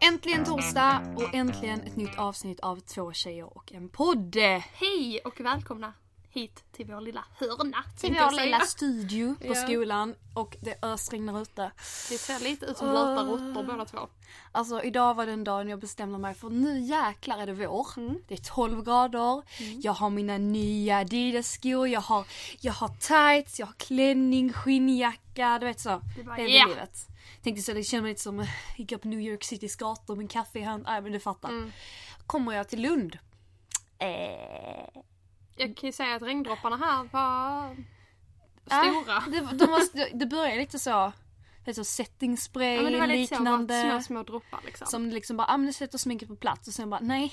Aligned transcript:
Äntligen 0.00 0.44
torsdag 0.44 1.02
och 1.16 1.34
äntligen 1.34 1.80
ett 1.80 1.96
nytt 1.96 2.18
avsnitt 2.18 2.60
av 2.60 2.76
Två 2.80 3.12
tjejer 3.12 3.56
och 3.56 3.72
en 3.72 3.88
podd. 3.88 4.36
Hej 4.72 5.20
och 5.24 5.40
välkomna 5.40 5.92
hit 6.38 6.64
till 6.72 6.86
vår 6.86 7.00
lilla 7.00 7.24
hörna. 7.38 7.84
Till 8.00 8.14
vår 8.14 8.44
lilla 8.44 8.60
studio 8.60 9.34
på 9.40 9.46
Ja. 9.46 9.54
skolan 9.54 10.14
och 10.34 10.56
det 10.60 10.84
ösregnar 10.84 11.42
ute. 11.42 11.70
Det 12.08 12.18
ser 12.18 12.40
lite 12.40 12.66
ut 12.66 12.76
som 12.76 12.90
blöta 12.90 13.22
råttor 13.22 13.62
båda 13.62 13.84
två. 13.84 14.08
Alltså 14.52 14.82
idag 14.82 15.14
var 15.14 15.26
den 15.26 15.44
dagen 15.44 15.68
jag 15.68 15.78
bestämde 15.78 16.18
mig 16.18 16.34
för 16.34 16.50
nu 16.50 16.80
jäklar 16.80 17.38
är 17.38 17.46
det 17.46 17.52
vår. 17.52 17.86
Mm. 17.96 18.18
Det 18.28 18.34
är 18.34 18.54
12 18.54 18.84
grader, 18.84 19.42
jag 19.82 19.92
har 19.92 20.10
mina 20.10 20.38
nya 20.38 20.98
Adidas-skor, 20.98 21.88
jag 21.88 22.00
har, 22.00 22.26
jag 22.60 22.72
har 22.72 22.88
tights, 22.88 23.58
jag 23.58 23.66
har 23.66 23.74
klänning, 23.74 24.52
skinnjacka, 24.52 25.58
du 25.60 25.66
vet 25.66 25.80
så. 25.80 26.02
Det 26.16 26.24
bara, 26.24 26.36
det 26.36 26.42
är 26.42 26.58
ja. 26.58 26.66
livet. 26.66 27.06
Tänkte 27.42 27.62
så 27.62 27.72
det 27.72 27.82
känner 27.82 28.02
mig 28.02 28.10
lite 28.10 28.22
som 28.22 28.46
gick 28.76 29.02
på 29.02 29.08
New 29.08 29.20
York 29.20 29.44
Citys 29.44 29.76
gator 29.76 30.16
med 30.16 30.22
en 30.22 30.28
kaffe 30.28 30.58
i 30.58 30.62
hand. 30.62 30.82
Nej 30.86 31.00
men 31.00 31.12
du 31.12 31.20
fattar. 31.20 31.48
Mm. 31.48 31.72
Kommer 32.26 32.52
jag 32.52 32.68
till 32.68 32.82
Lund. 32.82 33.18
Eh, 33.98 35.00
Jag 35.58 35.76
kan 35.76 35.86
ju 35.86 35.92
säga 35.92 36.14
att 36.14 36.22
regndropparna 36.22 36.76
här 36.76 37.08
var 37.12 37.76
Äh, 38.70 38.82
stora. 38.82 39.20
det, 39.30 39.56
de 39.56 39.70
var, 39.70 40.18
det 40.18 40.26
började 40.26 40.56
lite 40.60 40.78
så, 40.78 41.12
lite 41.66 41.74
så 41.74 41.84
setting 41.84 42.36
spray 42.36 42.74
Ja, 42.74 42.82
men 42.82 42.92
det 42.92 42.98
var 42.98 43.06
lite 43.06 43.36
så, 43.36 43.42
små, 43.90 44.00
små 44.02 44.22
droppar 44.22 44.60
liksom. 44.64 44.86
Som 44.86 45.06
liksom 45.06 45.36
bara, 45.36 45.46
ah, 45.46 45.56
men 45.56 45.66
det 45.66 45.72
sätter 45.72 45.98
sminket 45.98 46.28
på 46.28 46.36
plats 46.36 46.68
och 46.68 46.74
sen 46.74 46.90
bara 46.90 47.00
nej. 47.00 47.32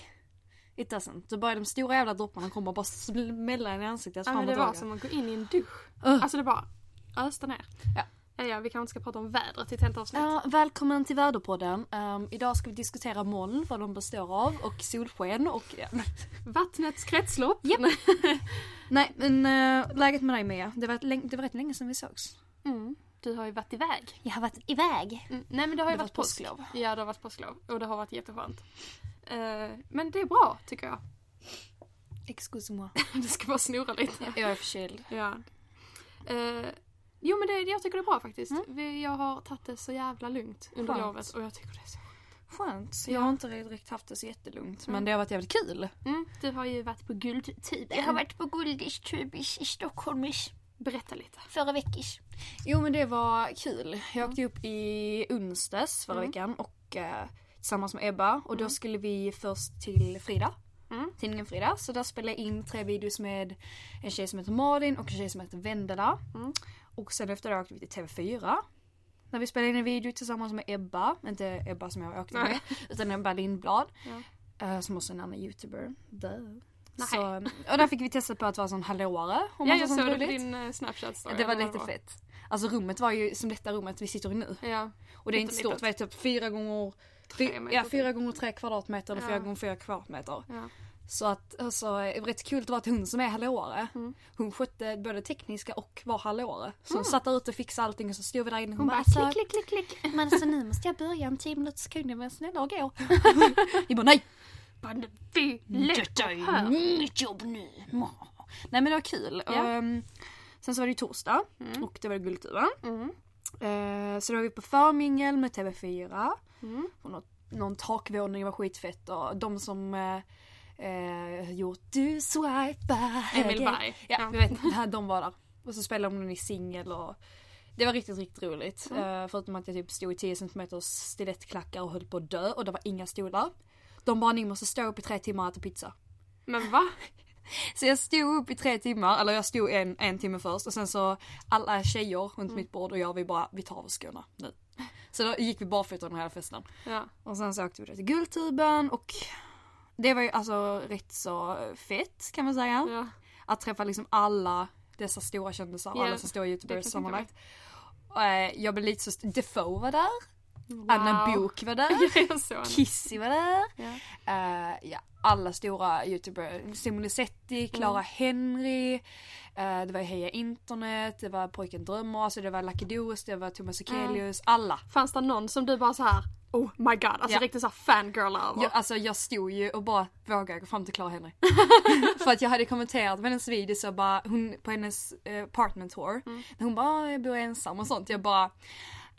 It 0.76 0.92
doesn't. 0.94 1.24
Då 1.30 1.38
börjar 1.38 1.56
de 1.56 1.66
stora 1.66 1.96
jävla 1.96 2.14
dropparna 2.14 2.50
komma 2.50 2.70
och 2.70 2.76
bara 2.76 2.84
smälla 2.84 3.70
en 3.72 3.82
i 3.82 3.86
ansiktet 3.86 4.28
ja, 4.28 4.34
men 4.34 4.46
det 4.46 4.56
var 4.56 4.74
som 4.74 4.92
att 4.92 5.02
gå 5.02 5.08
in 5.08 5.30
i 5.30 5.34
en 5.34 5.48
dusch. 5.52 5.88
Uh. 6.06 6.24
Alltså 6.24 6.38
det 6.38 6.44
bara 6.44 6.66
öste 7.18 7.48
ner. 7.48 7.66
Ja. 7.96 8.04
Ja, 8.38 8.60
vi 8.60 8.70
kanske 8.70 8.80
inte 8.80 8.90
ska 8.90 9.00
prata 9.00 9.20
om 9.20 9.32
vädret 9.32 9.72
i 9.72 9.76
ett 9.76 9.82
helt 9.82 9.98
avsnitt. 9.98 10.22
Ja, 10.22 10.42
välkommen 10.46 11.06
till 11.06 11.16
Väderpodden. 11.16 11.86
Um, 11.92 12.28
idag 12.32 12.58
ska 12.58 12.70
vi 12.70 12.76
diskutera 12.76 13.24
moln, 13.24 13.66
vad 13.70 13.80
de 13.80 13.94
består 13.94 14.36
av 14.46 14.56
och 14.64 14.82
solsken 14.82 15.48
och 15.48 15.64
ja. 15.78 15.88
Vattnets 16.48 17.04
kretslopp. 17.04 17.60
Japp. 17.66 17.80
Nej 18.90 19.12
men 19.16 19.46
uh, 19.46 19.98
läget 19.98 20.22
med 20.22 20.36
dig 20.36 20.44
Mia? 20.44 20.72
Det 20.76 20.88
var, 20.88 21.28
det 21.30 21.36
var 21.38 21.44
rätt 21.44 21.54
länge 21.54 21.74
sedan 21.74 21.88
vi 21.88 21.96
sågs. 21.96 22.38
Mm. 22.66 22.96
Du 23.20 23.34
har 23.34 23.46
ju 23.46 23.52
varit 23.52 23.74
iväg. 23.74 24.20
Jag 24.24 24.32
har 24.32 24.42
varit 24.42 24.60
iväg. 24.68 25.28
Mm. 25.30 25.46
Nej 25.50 25.68
men 25.68 25.78
det 25.78 25.84
har 25.84 25.92
ju 25.92 25.98
Det 25.98 26.04
varit 26.04 26.18
var 26.18 26.24
påsk. 26.24 26.38
påsklov. 26.40 26.64
Ja 26.74 26.96
det 26.96 27.02
har 27.02 27.06
varit 27.06 27.22
påsklov. 27.22 27.56
Och 27.68 27.80
det 27.80 27.86
har 27.86 27.98
varit 27.98 28.12
jätteskönt. 28.12 28.62
Eh, 29.26 29.38
men 29.90 30.12
det 30.12 30.20
är 30.20 30.26
bra 30.26 30.58
tycker 30.66 30.88
jag. 30.88 31.00
Excuse-moi. 32.28 32.90
Det 33.14 33.28
ska 33.28 33.48
bara 33.48 33.58
snurra 33.58 33.94
lite. 33.94 34.34
Jag 34.36 34.52
är 34.52 34.56
förkyld. 34.56 35.04
Ja. 35.10 35.34
Eh, 36.26 36.66
jo 37.28 37.38
men 37.40 37.48
det, 37.48 37.72
jag 37.72 37.82
tycker 37.84 37.98
det 37.98 38.02
är 38.02 38.06
bra 38.06 38.20
faktiskt. 38.20 38.52
Vi, 38.68 39.04
jag 39.04 39.12
har 39.12 39.42
tagit 39.42 39.66
det 39.66 39.78
så 39.78 39.92
jävla 39.92 40.30
lugnt 40.30 40.70
under 40.76 40.94
Skönt. 40.94 41.06
lovet 41.06 41.30
och 41.30 41.42
jag 41.42 41.54
tycker 41.54 41.70
det 41.74 41.82
är 41.84 41.88
så 41.88 42.00
Skönt. 42.48 42.96
Ja. 43.08 43.14
Jag 43.14 43.22
har 43.22 43.30
inte 43.30 43.48
direkt 43.48 43.90
haft 43.90 44.08
det 44.08 44.16
så 44.16 44.26
jättelugnt 44.26 44.88
men 44.88 44.96
Mm. 44.96 45.06
det 45.06 45.12
har 45.12 45.18
varit 45.18 45.32
jävligt 45.32 45.52
kul. 45.54 45.90
mm, 46.06 46.26
Du 46.42 46.52
har 46.52 46.66
ju 46.66 46.82
varit 46.82 47.08
på 47.08 47.14
guldtuben. 47.14 48.16
varit 48.16 48.38
på 48.38 48.46
Guldis 48.46 49.02
i 49.60 49.66
Stockholm 49.66 50.26
Berätta 50.78 51.16
lite. 51.16 51.40
förra 51.50 51.72
veckis. 51.72 52.20
Jo 52.66 52.82
men 52.82 52.92
det 52.94 53.06
var 53.06 53.50
kul. 53.56 54.02
Jag 54.16 54.30
åkte 54.30 54.44
upp 54.46 54.66
i 54.66 55.26
onsdags 55.30 56.06
förra 56.06 56.18
Mm. 56.18 56.28
veckan 56.30 56.54
och 56.56 56.96
eh, 56.96 57.26
tillsammans 57.56 57.94
med 57.94 58.04
Ebba 58.10 58.42
och 58.46 58.58
då 58.58 58.70
skulle 58.70 58.98
vi 58.98 59.32
först 59.32 59.82
till 59.84 60.20
Frida. 60.22 60.54
Mm. 60.92 61.12
Tidningen 61.20 61.46
Frida. 61.46 61.78
Så 61.78 61.92
där 61.92 62.04
spelade 62.04 62.32
jag 62.32 62.40
in 62.40 62.64
tre 62.66 62.84
videos 62.84 63.20
med 63.20 63.56
en 64.04 64.12
tjej 64.12 64.28
som 64.28 64.40
heter 64.40 64.52
Malin 64.52 64.98
och 64.98 65.12
en 65.12 65.18
tjej 65.18 65.30
som 65.30 65.42
heter 65.42 65.58
Vendela. 65.58 66.20
Mm. 66.36 66.54
Och 66.96 67.14
sen 67.14 67.30
efter 67.30 67.50
det 67.50 67.60
åkte 67.60 67.74
vi 67.74 67.80
till 67.80 67.90
TV4. 68.04 68.56
När 69.30 69.40
vi 69.40 69.48
spelade 69.48 69.70
in 69.70 69.76
en 69.76 69.84
video 69.84 70.12
tillsammans 70.12 70.54
med 70.54 70.64
Ebba, 70.68 71.16
inte 71.28 71.64
Ebba 71.68 71.90
som 71.90 72.02
jag 72.02 72.20
åkte 72.20 72.34
med, 72.34 72.60
utan 72.90 73.12
Ebba 73.12 73.34
Lindblad. 73.34 73.88
Ja. 74.60 74.68
eh, 74.68 74.80
som 74.80 74.98
också 74.98 75.14
är 75.14 75.16
en 75.16 75.22
annan 75.22 75.40
youtuber. 75.40 75.96
Duh. 76.10 76.32
Nej. 76.98 77.08
Så, 77.08 77.36
och 77.72 77.78
där 77.78 77.88
fick 77.88 78.02
vi 78.02 78.10
testa 78.10 78.36
på 78.36 78.46
att 78.46 78.58
vara 78.58 78.68
sån 78.68 78.84
hallåare. 78.84 79.42
Ja 79.60 79.66
jag 79.76 79.90
såg 79.90 80.06
det 80.06 80.14
på 80.14 80.26
din 80.26 80.54
uh, 80.56 80.72
snapchat 80.72 81.18
story. 81.18 81.36
Det 81.38 81.46
var 81.46 81.56
lite 81.56 81.80
fett. 81.80 82.12
Alltså 82.50 82.68
rummet 82.68 83.00
var 83.00 83.12
ju 83.12 83.36
som 83.36 83.50
detta 83.50 83.72
rummet 83.72 84.02
vi 84.02 84.08
sitter 84.08 84.32
i 84.32 84.36
nu. 84.36 84.56
Ja. 84.62 84.92
Och 85.16 85.32
det 85.32 85.38
är 85.38 85.40
inte 85.40 85.54
stort, 85.54 85.82
vad 85.82 85.84
är 85.84 85.94
det, 85.94 85.94
typ 85.94 86.14
fyra 86.14 86.50
gånger 86.50 86.94
Tre 87.28 87.60
ja, 87.72 87.82
typ. 87.82 87.92
fyra 87.92 88.14
gånger 88.14 88.32
tre 88.32 88.52
kvadratmeter 88.52 89.14
eller 89.14 89.22
fyra 89.22 89.36
Ja. 89.36 89.40
gånger 89.40 89.56
fyra 89.56 89.76
kvadratmeter. 89.76 90.44
Ja. 90.50 90.70
Så 91.08 91.26
att 91.26 91.62
alltså, 91.62 91.98
det 91.98 92.20
rätt 92.20 92.44
kul 92.44 92.62
att 92.64 92.70
vara 92.70 92.82
till 92.82 92.94
hon 92.94 93.08
som 93.08 93.20
är 93.20 93.28
hallåare. 93.28 93.88
Mm. 93.96 94.14
Hon 94.38 94.52
skötte 94.52 94.98
både 94.98 95.22
tekniska 95.22 95.74
och 95.74 96.02
var 96.06 96.18
hallåare. 96.18 96.72
Så 96.84 96.94
hon 96.96 97.06
satt 97.06 97.24
där 97.24 97.38
ute 97.38 97.52
och 97.52 97.56
fixade 97.56 97.86
allting 97.88 98.10
och 98.10 98.16
så 98.16 98.24
stod 98.24 98.46
vi 98.46 98.52
där 98.52 98.58
inne. 98.60 98.76
Hon 98.76 98.88
bara 98.88 98.98
alltså, 98.98 99.30
klick 99.32 99.52
klick 99.52 99.68
klick 99.68 99.88
klick. 99.90 100.14
Men 100.14 100.28
alltså 100.28 100.46
nu 100.46 100.64
måste 100.66 100.88
jag 100.88 100.96
börja 100.96 101.28
om 101.28 101.38
tio 101.38 101.56
minuter 101.56 101.80
så 101.80 101.90
kunde 101.90 102.10
jag 102.10 102.18
väl 102.18 102.32
snälla 102.32 102.62
och 102.62 102.70
gå. 102.70 102.92
Vi 103.88 103.96
bara 103.96 104.04
nej! 104.04 104.26
Bara, 104.82 104.96
Fy 105.34 105.60
Detta 105.68 106.24
är 106.32 106.70
mitt 107.00 107.22
jobb 107.22 107.42
nu. 107.44 107.70
Nej 107.92 108.82
men 108.82 108.84
det 108.86 108.92
var 108.92 109.02
kul. 109.02 109.44
Ja. 109.46 109.54
Ehm, 109.54 110.04
sen 110.62 110.76
så 110.76 110.82
var 110.82 110.86
det 110.88 110.92
ju 110.92 110.96
torsdag 110.96 111.42
Mm. 111.60 111.84
och 111.84 111.98
det 112.02 112.08
var 112.08 112.16
Guldtuben. 112.18 112.70
Mm. 112.84 113.10
Eh, 113.62 114.20
så 114.20 114.34
då 114.34 114.38
var 114.38 114.44
vi 114.44 114.50
på 114.50 114.62
förmingel 114.62 115.38
med 115.38 115.52
TV4. 115.52 116.30
Mm. 116.62 116.90
Och 117.02 117.12
något, 117.12 117.28
någon 117.52 117.76
takvåning 117.76 118.46
var 118.46 118.52
skitfett 118.52 119.10
och 119.10 119.38
de 119.38 119.60
som 119.60 119.94
eh, 119.94 120.20
eh, 120.78 121.52
gjort 121.52 121.80
Du 121.92 122.22
swipar 122.22 123.26
Emil. 123.34 123.60
Berg. 123.66 123.96
Ja, 124.10 124.18
Ja. 124.20 124.30
jag 124.34 124.50
vet. 124.50 124.92
De 124.92 125.08
var 125.08 125.22
där. 125.22 125.34
Och 125.66 125.76
så 125.76 125.84
spelade 125.84 126.16
de 126.16 126.22
den 126.22 126.32
i 126.32 126.36
singel 126.36 126.92
och 126.92 127.16
det 127.78 127.86
var 127.86 127.94
riktigt, 127.94 128.18
riktigt 128.18 128.44
roligt. 128.44 128.88
Mm. 128.92 129.04
Eh, 129.24 129.28
förutom 129.28 129.56
att 129.56 129.68
jag 129.68 129.76
typ 129.78 129.92
stod 129.92 130.12
i 130.14 130.16
10 130.16 130.36
cm 130.36 130.68
stilettklackar 130.82 131.82
och 131.82 131.92
höll 131.92 132.06
på 132.06 132.18
att 132.18 132.30
dö 132.32 132.52
och 132.52 132.66
det 132.66 132.72
var 132.72 132.82
inga 132.84 133.08
stolar. 133.08 133.50
De 134.04 134.20
bara 134.20 134.34
ni 134.34 134.46
måste 134.46 134.66
stå 134.66 134.84
upp 134.84 135.00
i 135.00 135.02
tre 135.02 135.20
timmar 135.20 135.44
och 135.44 135.52
äta 135.52 135.60
pizza. 135.60 135.94
Men 136.46 136.72
va? 136.72 136.82
Så 137.76 137.86
jag 137.86 138.00
stod 138.00 138.36
upp 138.36 138.50
i 138.50 138.56
tre 138.56 138.78
timmar, 138.80 139.20
eller 139.22 139.34
jag 139.34 139.46
stod 139.46 139.70
en, 139.72 139.96
en 140.00 140.20
timme 140.20 140.40
först 140.40 140.68
och 140.68 140.74
sen 140.74 140.88
så 140.88 141.18
alla 141.50 141.84
tjejer 141.84 142.20
runt 142.20 142.38
Mm. 142.40 142.56
mitt 142.56 142.72
bord 142.72 142.92
och 142.92 142.98
jag 142.98 143.14
vi 143.14 143.26
bara, 143.26 143.50
vi 143.52 143.62
tar 143.64 143.76
av 143.76 143.86
oss 143.86 143.98
skorna 144.00 144.26
nu. 144.36 144.52
Så 145.12 145.24
då 145.24 145.36
gick 145.38 145.62
vi 145.62 145.66
barfota 145.66 146.06
under 146.06 146.18
hela 146.18 146.30
festen. 146.30 146.64
Ja. 146.86 147.06
Och 147.24 147.38
sen 147.38 147.54
så 147.54 147.66
åkte 147.66 147.82
vi 147.82 147.96
till 147.96 148.06
Guldtuben 148.06 148.90
och 148.90 149.14
det 149.98 150.14
var 150.14 150.22
ju 150.22 150.30
alltså 150.30 150.82
rätt 150.90 151.12
så 151.12 151.58
fett 151.76 152.32
kan 152.32 152.46
man 152.46 152.54
säga. 152.54 152.88
ja. 152.90 153.08
Att 153.46 153.62
träffa 153.62 153.84
liksom 153.84 154.08
alla 154.10 154.68
dessa 154.98 155.22
stora 155.22 155.54
kändisar 155.54 155.92
Ja, 155.96 156.02
alla 156.02 156.12
dessa 156.12 156.28
stora 156.28 156.48
youtubers 156.48 156.76
jag 156.76 156.86
sammanlagt. 156.86 157.34
Och, 158.10 158.24
eh, 158.24 158.52
Jag 158.56 158.74
blev 158.74 158.86
lite 158.86 159.12
så, 159.12 159.28
Defoe 159.28 159.80
var 159.80 159.92
där, 159.92 160.36
Wow. 160.68 160.86
Anna 160.90 161.26
Bok 161.36 161.64
var 161.64 161.76
där, 161.76 161.90
jag. 162.52 162.66
Kissy 162.66 163.18
var 163.18 163.30
där. 163.30 163.64
Ja. 163.76 163.94
Eh, 164.34 164.78
ja, 164.92 165.00
alla 165.22 165.54
stora 165.54 166.06
youtubers. 166.06 166.78
Simon 166.78 167.04
Lusetti, 167.04 167.68
Clara 167.68 168.02
Henry, 168.02 168.94
eh, 169.56 169.82
det 169.86 169.92
var 169.94 170.02
Heja 170.02 170.30
Internet, 170.30 171.20
det 171.20 171.30
var 171.30 171.48
Pojken 171.48 171.86
Drömmer, 171.86 172.24
alltså 172.24 172.42
det 172.42 172.50
var 172.50 172.62
Lucky 172.64 172.86
Doos, 172.86 173.24
det 173.24 173.36
var 173.36 173.50
Thomas 173.50 173.82
Ekelius, 173.82 174.42
alla. 174.46 174.80
Fanns 174.94 175.12
det 175.14 175.22
någon 175.22 175.50
som 175.50 175.66
du 175.66 175.78
bara 175.78 175.94
så 175.94 176.04
här, 176.04 176.24
oh 176.56 176.70
my 176.78 176.96
god, 176.96 177.06
alltså 177.06 177.38
Ja. 177.38 177.40
riktigt 177.40 177.62
så 177.62 177.68
här 177.68 177.72
fangirl 177.72 178.36
över? 178.36 178.64
Jag, 178.64 178.72
alltså 178.74 178.96
jag 178.96 179.16
stod 179.16 179.52
ju 179.52 179.70
och 179.70 179.84
bara 179.84 180.08
vågade 180.26 180.60
gå 180.60 180.66
fram 180.66 180.86
till 180.86 180.94
Clara 180.94 181.10
Henry. 181.10 181.32
För 182.24 182.32
att 182.32 182.42
jag 182.42 182.50
hade 182.50 182.66
kommenterat 182.66 183.20
med 183.20 183.32
hennes 183.32 183.48
video 183.48 183.76
så 183.76 183.92
bara, 183.92 184.22
hon 184.26 184.56
på 184.64 184.72
hennes 184.72 185.14
eh, 185.24 185.44
apartment 185.44 185.92
tour, 185.92 186.22
Mm. 186.26 186.44
hon 186.60 186.76
bara 186.76 186.88
"Ah, 186.88 187.12
jag 187.12 187.22
bor 187.22 187.36
ensam 187.36 187.80
och 187.80 187.88
sånt. 187.88 188.10
Jag 188.10 188.22
bara 188.22 188.50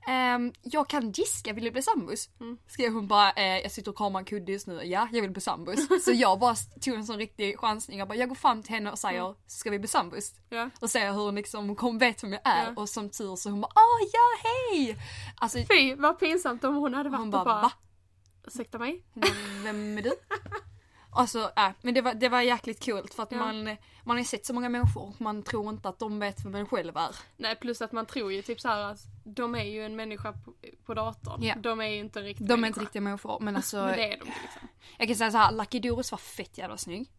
ehm, 0.06 0.52
jag 0.62 0.88
kan 0.88 1.12
diska, 1.12 1.52
vill 1.52 1.64
du 1.64 1.70
bli 1.70 1.82
sambos? 1.82 2.28
Mm. 2.40 2.58
Skrev 2.68 2.92
hon 2.92 3.06
bara, 3.08 3.32
eh, 3.32 3.58
jag 3.58 3.70
sitter 3.72 3.90
och 3.90 3.96
kramar 3.96 4.20
en 4.20 4.24
kudde 4.26 4.52
just 4.52 4.66
nu, 4.66 4.82
ja 4.84 5.08
jag 5.12 5.22
vill 5.22 5.30
bli 5.30 5.40
sambos. 5.40 5.76
så 6.04 6.12
jag 6.12 6.38
bara 6.38 6.54
tog 6.80 6.94
en 6.94 7.06
sån 7.06 7.16
riktig 7.18 7.58
chansning, 7.58 7.98
jag 7.98 8.08
bara 8.08 8.14
jag 8.18 8.28
går 8.28 8.36
fram 8.36 8.62
till 8.62 8.74
henne 8.74 8.90
och 8.92 8.98
säger, 8.98 9.34
ska 9.46 9.70
vi 9.70 9.78
bli 9.78 9.88
sambos? 9.88 10.34
Ja. 10.48 10.70
Och 10.80 10.90
ser 10.90 11.12
hur 11.12 11.20
hon 11.24 11.34
liksom, 11.34 11.66
hon 11.66 11.76
kom, 11.76 11.98
vet 11.98 12.24
vem 12.24 12.32
jag 12.32 12.40
är 12.44 12.64
Ja. 12.66 12.72
och 12.82 12.88
som 12.88 13.10
tur 13.10 13.36
så 13.36 13.50
hon 13.50 13.60
bara, 13.60 13.72
ah 13.74 14.00
ja 14.12 14.48
hej! 14.48 14.96
Alltså 15.36 15.58
Fy 15.58 15.94
vad 15.94 16.18
pinsamt 16.18 16.64
om 16.64 16.74
hon 16.74 16.94
hade 16.94 17.08
varit 17.08 17.20
hon 17.20 17.30
bara, 17.30 17.44
bara, 17.44 17.62
va? 17.62 17.72
ursäkta 18.46 18.78
mig? 18.78 19.04
Vem 19.64 19.98
är 19.98 20.02
du? 20.02 20.12
Alltså, 21.16 21.50
äh, 21.56 21.68
men 21.82 21.94
det 21.94 22.00
var, 22.00 22.14
det 22.14 22.28
var 22.28 22.40
jäkligt 22.40 22.80
kul 22.80 23.08
för 23.14 23.22
att 23.22 23.32
Ja. 23.32 23.38
man, 23.38 23.76
man 24.04 24.16
har 24.16 24.24
sett 24.24 24.46
så 24.46 24.54
många 24.54 24.68
människor 24.68 25.02
och 25.02 25.20
man 25.20 25.42
tror 25.42 25.68
inte 25.70 25.88
att 25.88 25.98
de 25.98 26.18
vet 26.18 26.44
vem 26.44 26.52
man 26.52 26.66
själv 26.66 26.96
är. 26.96 27.16
Nej 27.36 27.56
plus 27.56 27.82
att 27.82 27.92
man 27.92 28.06
tror 28.06 28.32
ju 28.32 28.42
typ 28.42 28.60
så 28.60 28.68
här 28.68 28.80
att 28.80 29.00
de 29.24 29.54
är 29.54 29.64
ju 29.64 29.84
en 29.86 29.96
människa 29.96 30.32
på, 30.32 30.54
på 30.84 30.94
datorn. 30.94 31.42
Ja. 31.42 31.54
De 31.58 31.80
är 31.80 31.86
ju 31.88 31.98
inte 31.98 32.18
en 32.18 32.24
riktig 32.24 32.46
De 32.46 32.52
är 32.52 32.56
människa. 32.56 32.68
inte 32.68 32.80
riktiga 32.80 33.02
människor 33.02 33.40
men 33.40 33.56
alltså, 33.56 33.76
Men 33.76 33.86
det 33.96 34.04
är 34.12 34.18
de 34.18 34.24
liksom. 34.24 34.68
jag 34.98 35.08
kan 35.08 35.16
säga 35.16 35.30
så 35.30 35.38
här, 35.38 35.52
Lucky 35.52 35.80
Doris 35.80 36.10
var 36.10 36.18
fett 36.18 36.58
jävla 36.58 36.76
snygg. 36.76 37.12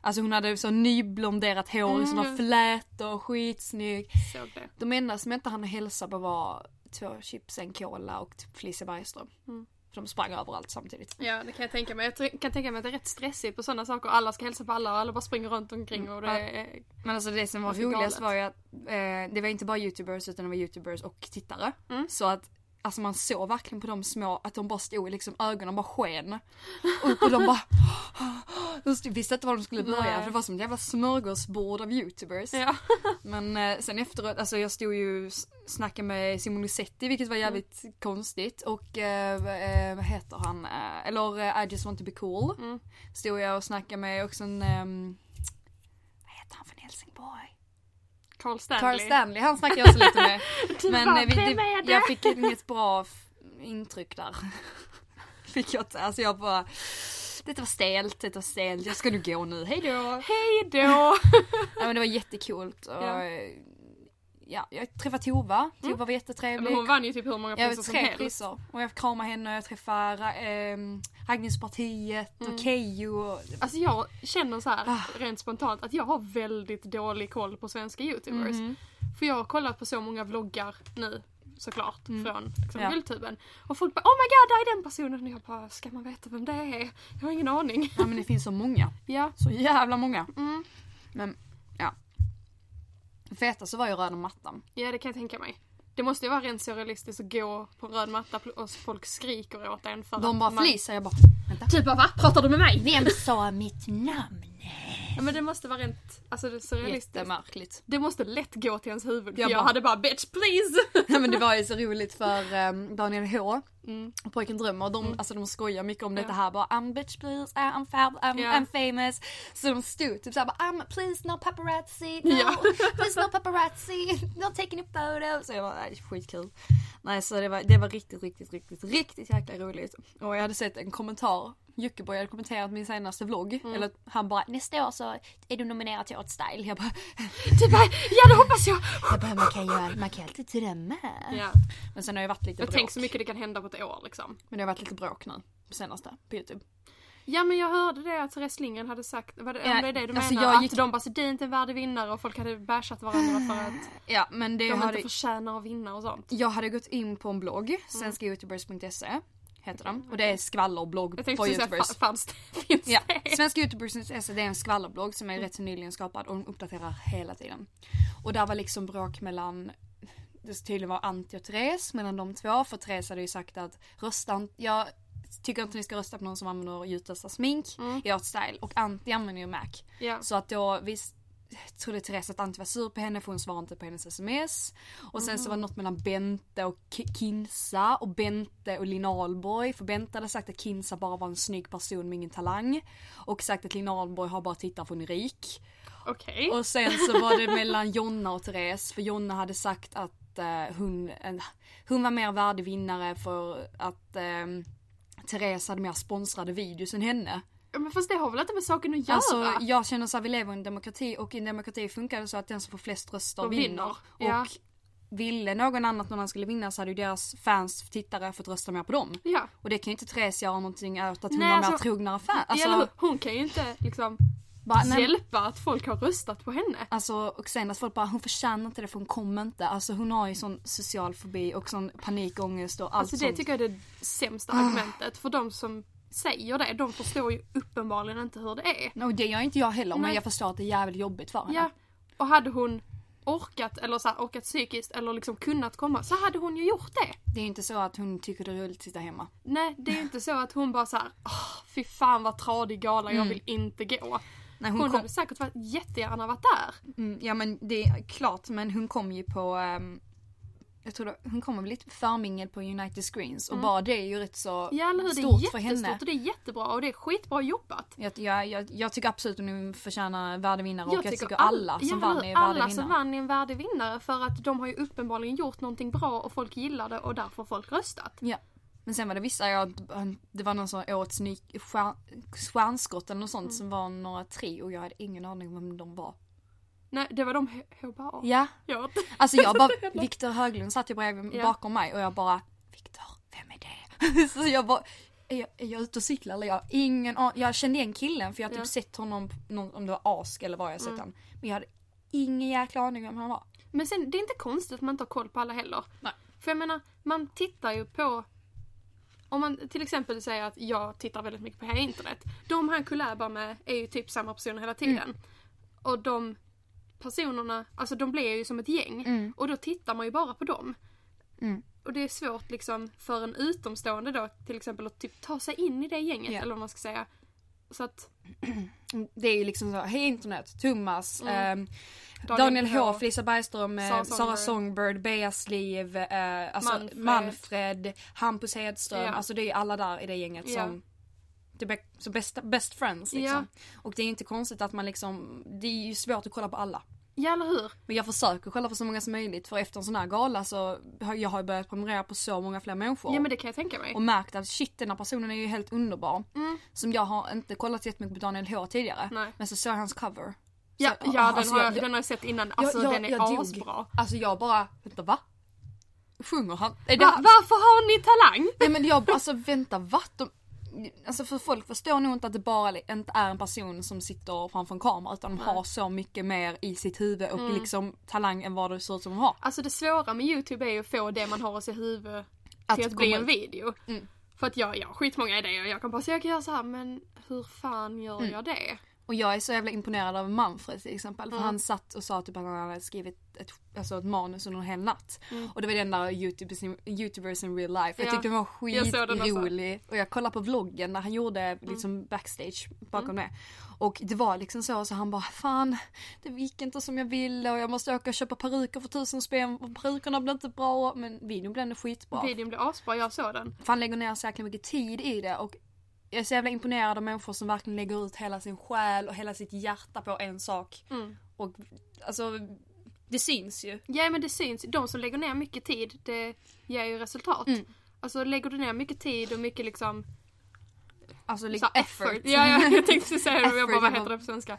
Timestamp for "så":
0.56-0.70, 22.08-22.24, 74.60-74.70, 79.86-80.00, 88.44-88.50, 89.36-89.50, 111.64-111.74, 119.54-119.68, 125.46-125.52, 127.22-127.40, 134.90-135.16, 142.92-143.00, 151.00-151.10, 165.54-165.62, 180.22-180.34, 185.38-185.48, 197.06-197.20, 210.06-210.16, 212.28-212.36, 216.70-216.80, 243.98-244.08, 246.02-246.24, 247.62-247.78, 250.20-250.38, 250.86-250.96, 264.36-264.60, 294.28-294.46, 327.70-327.84, 329.72-329.78, 341.98-342.10, 348.74-348.84, 350.44-350.78, 352.14-352.40, 359.46-359.56, 360.90-361.06, 375.64-375.88, 386.42-386.50, 389.40-389.52, 404.62-404.84, 404.84-404.94, 414.14-414.26, 416.24-416.34, 431.46-431.52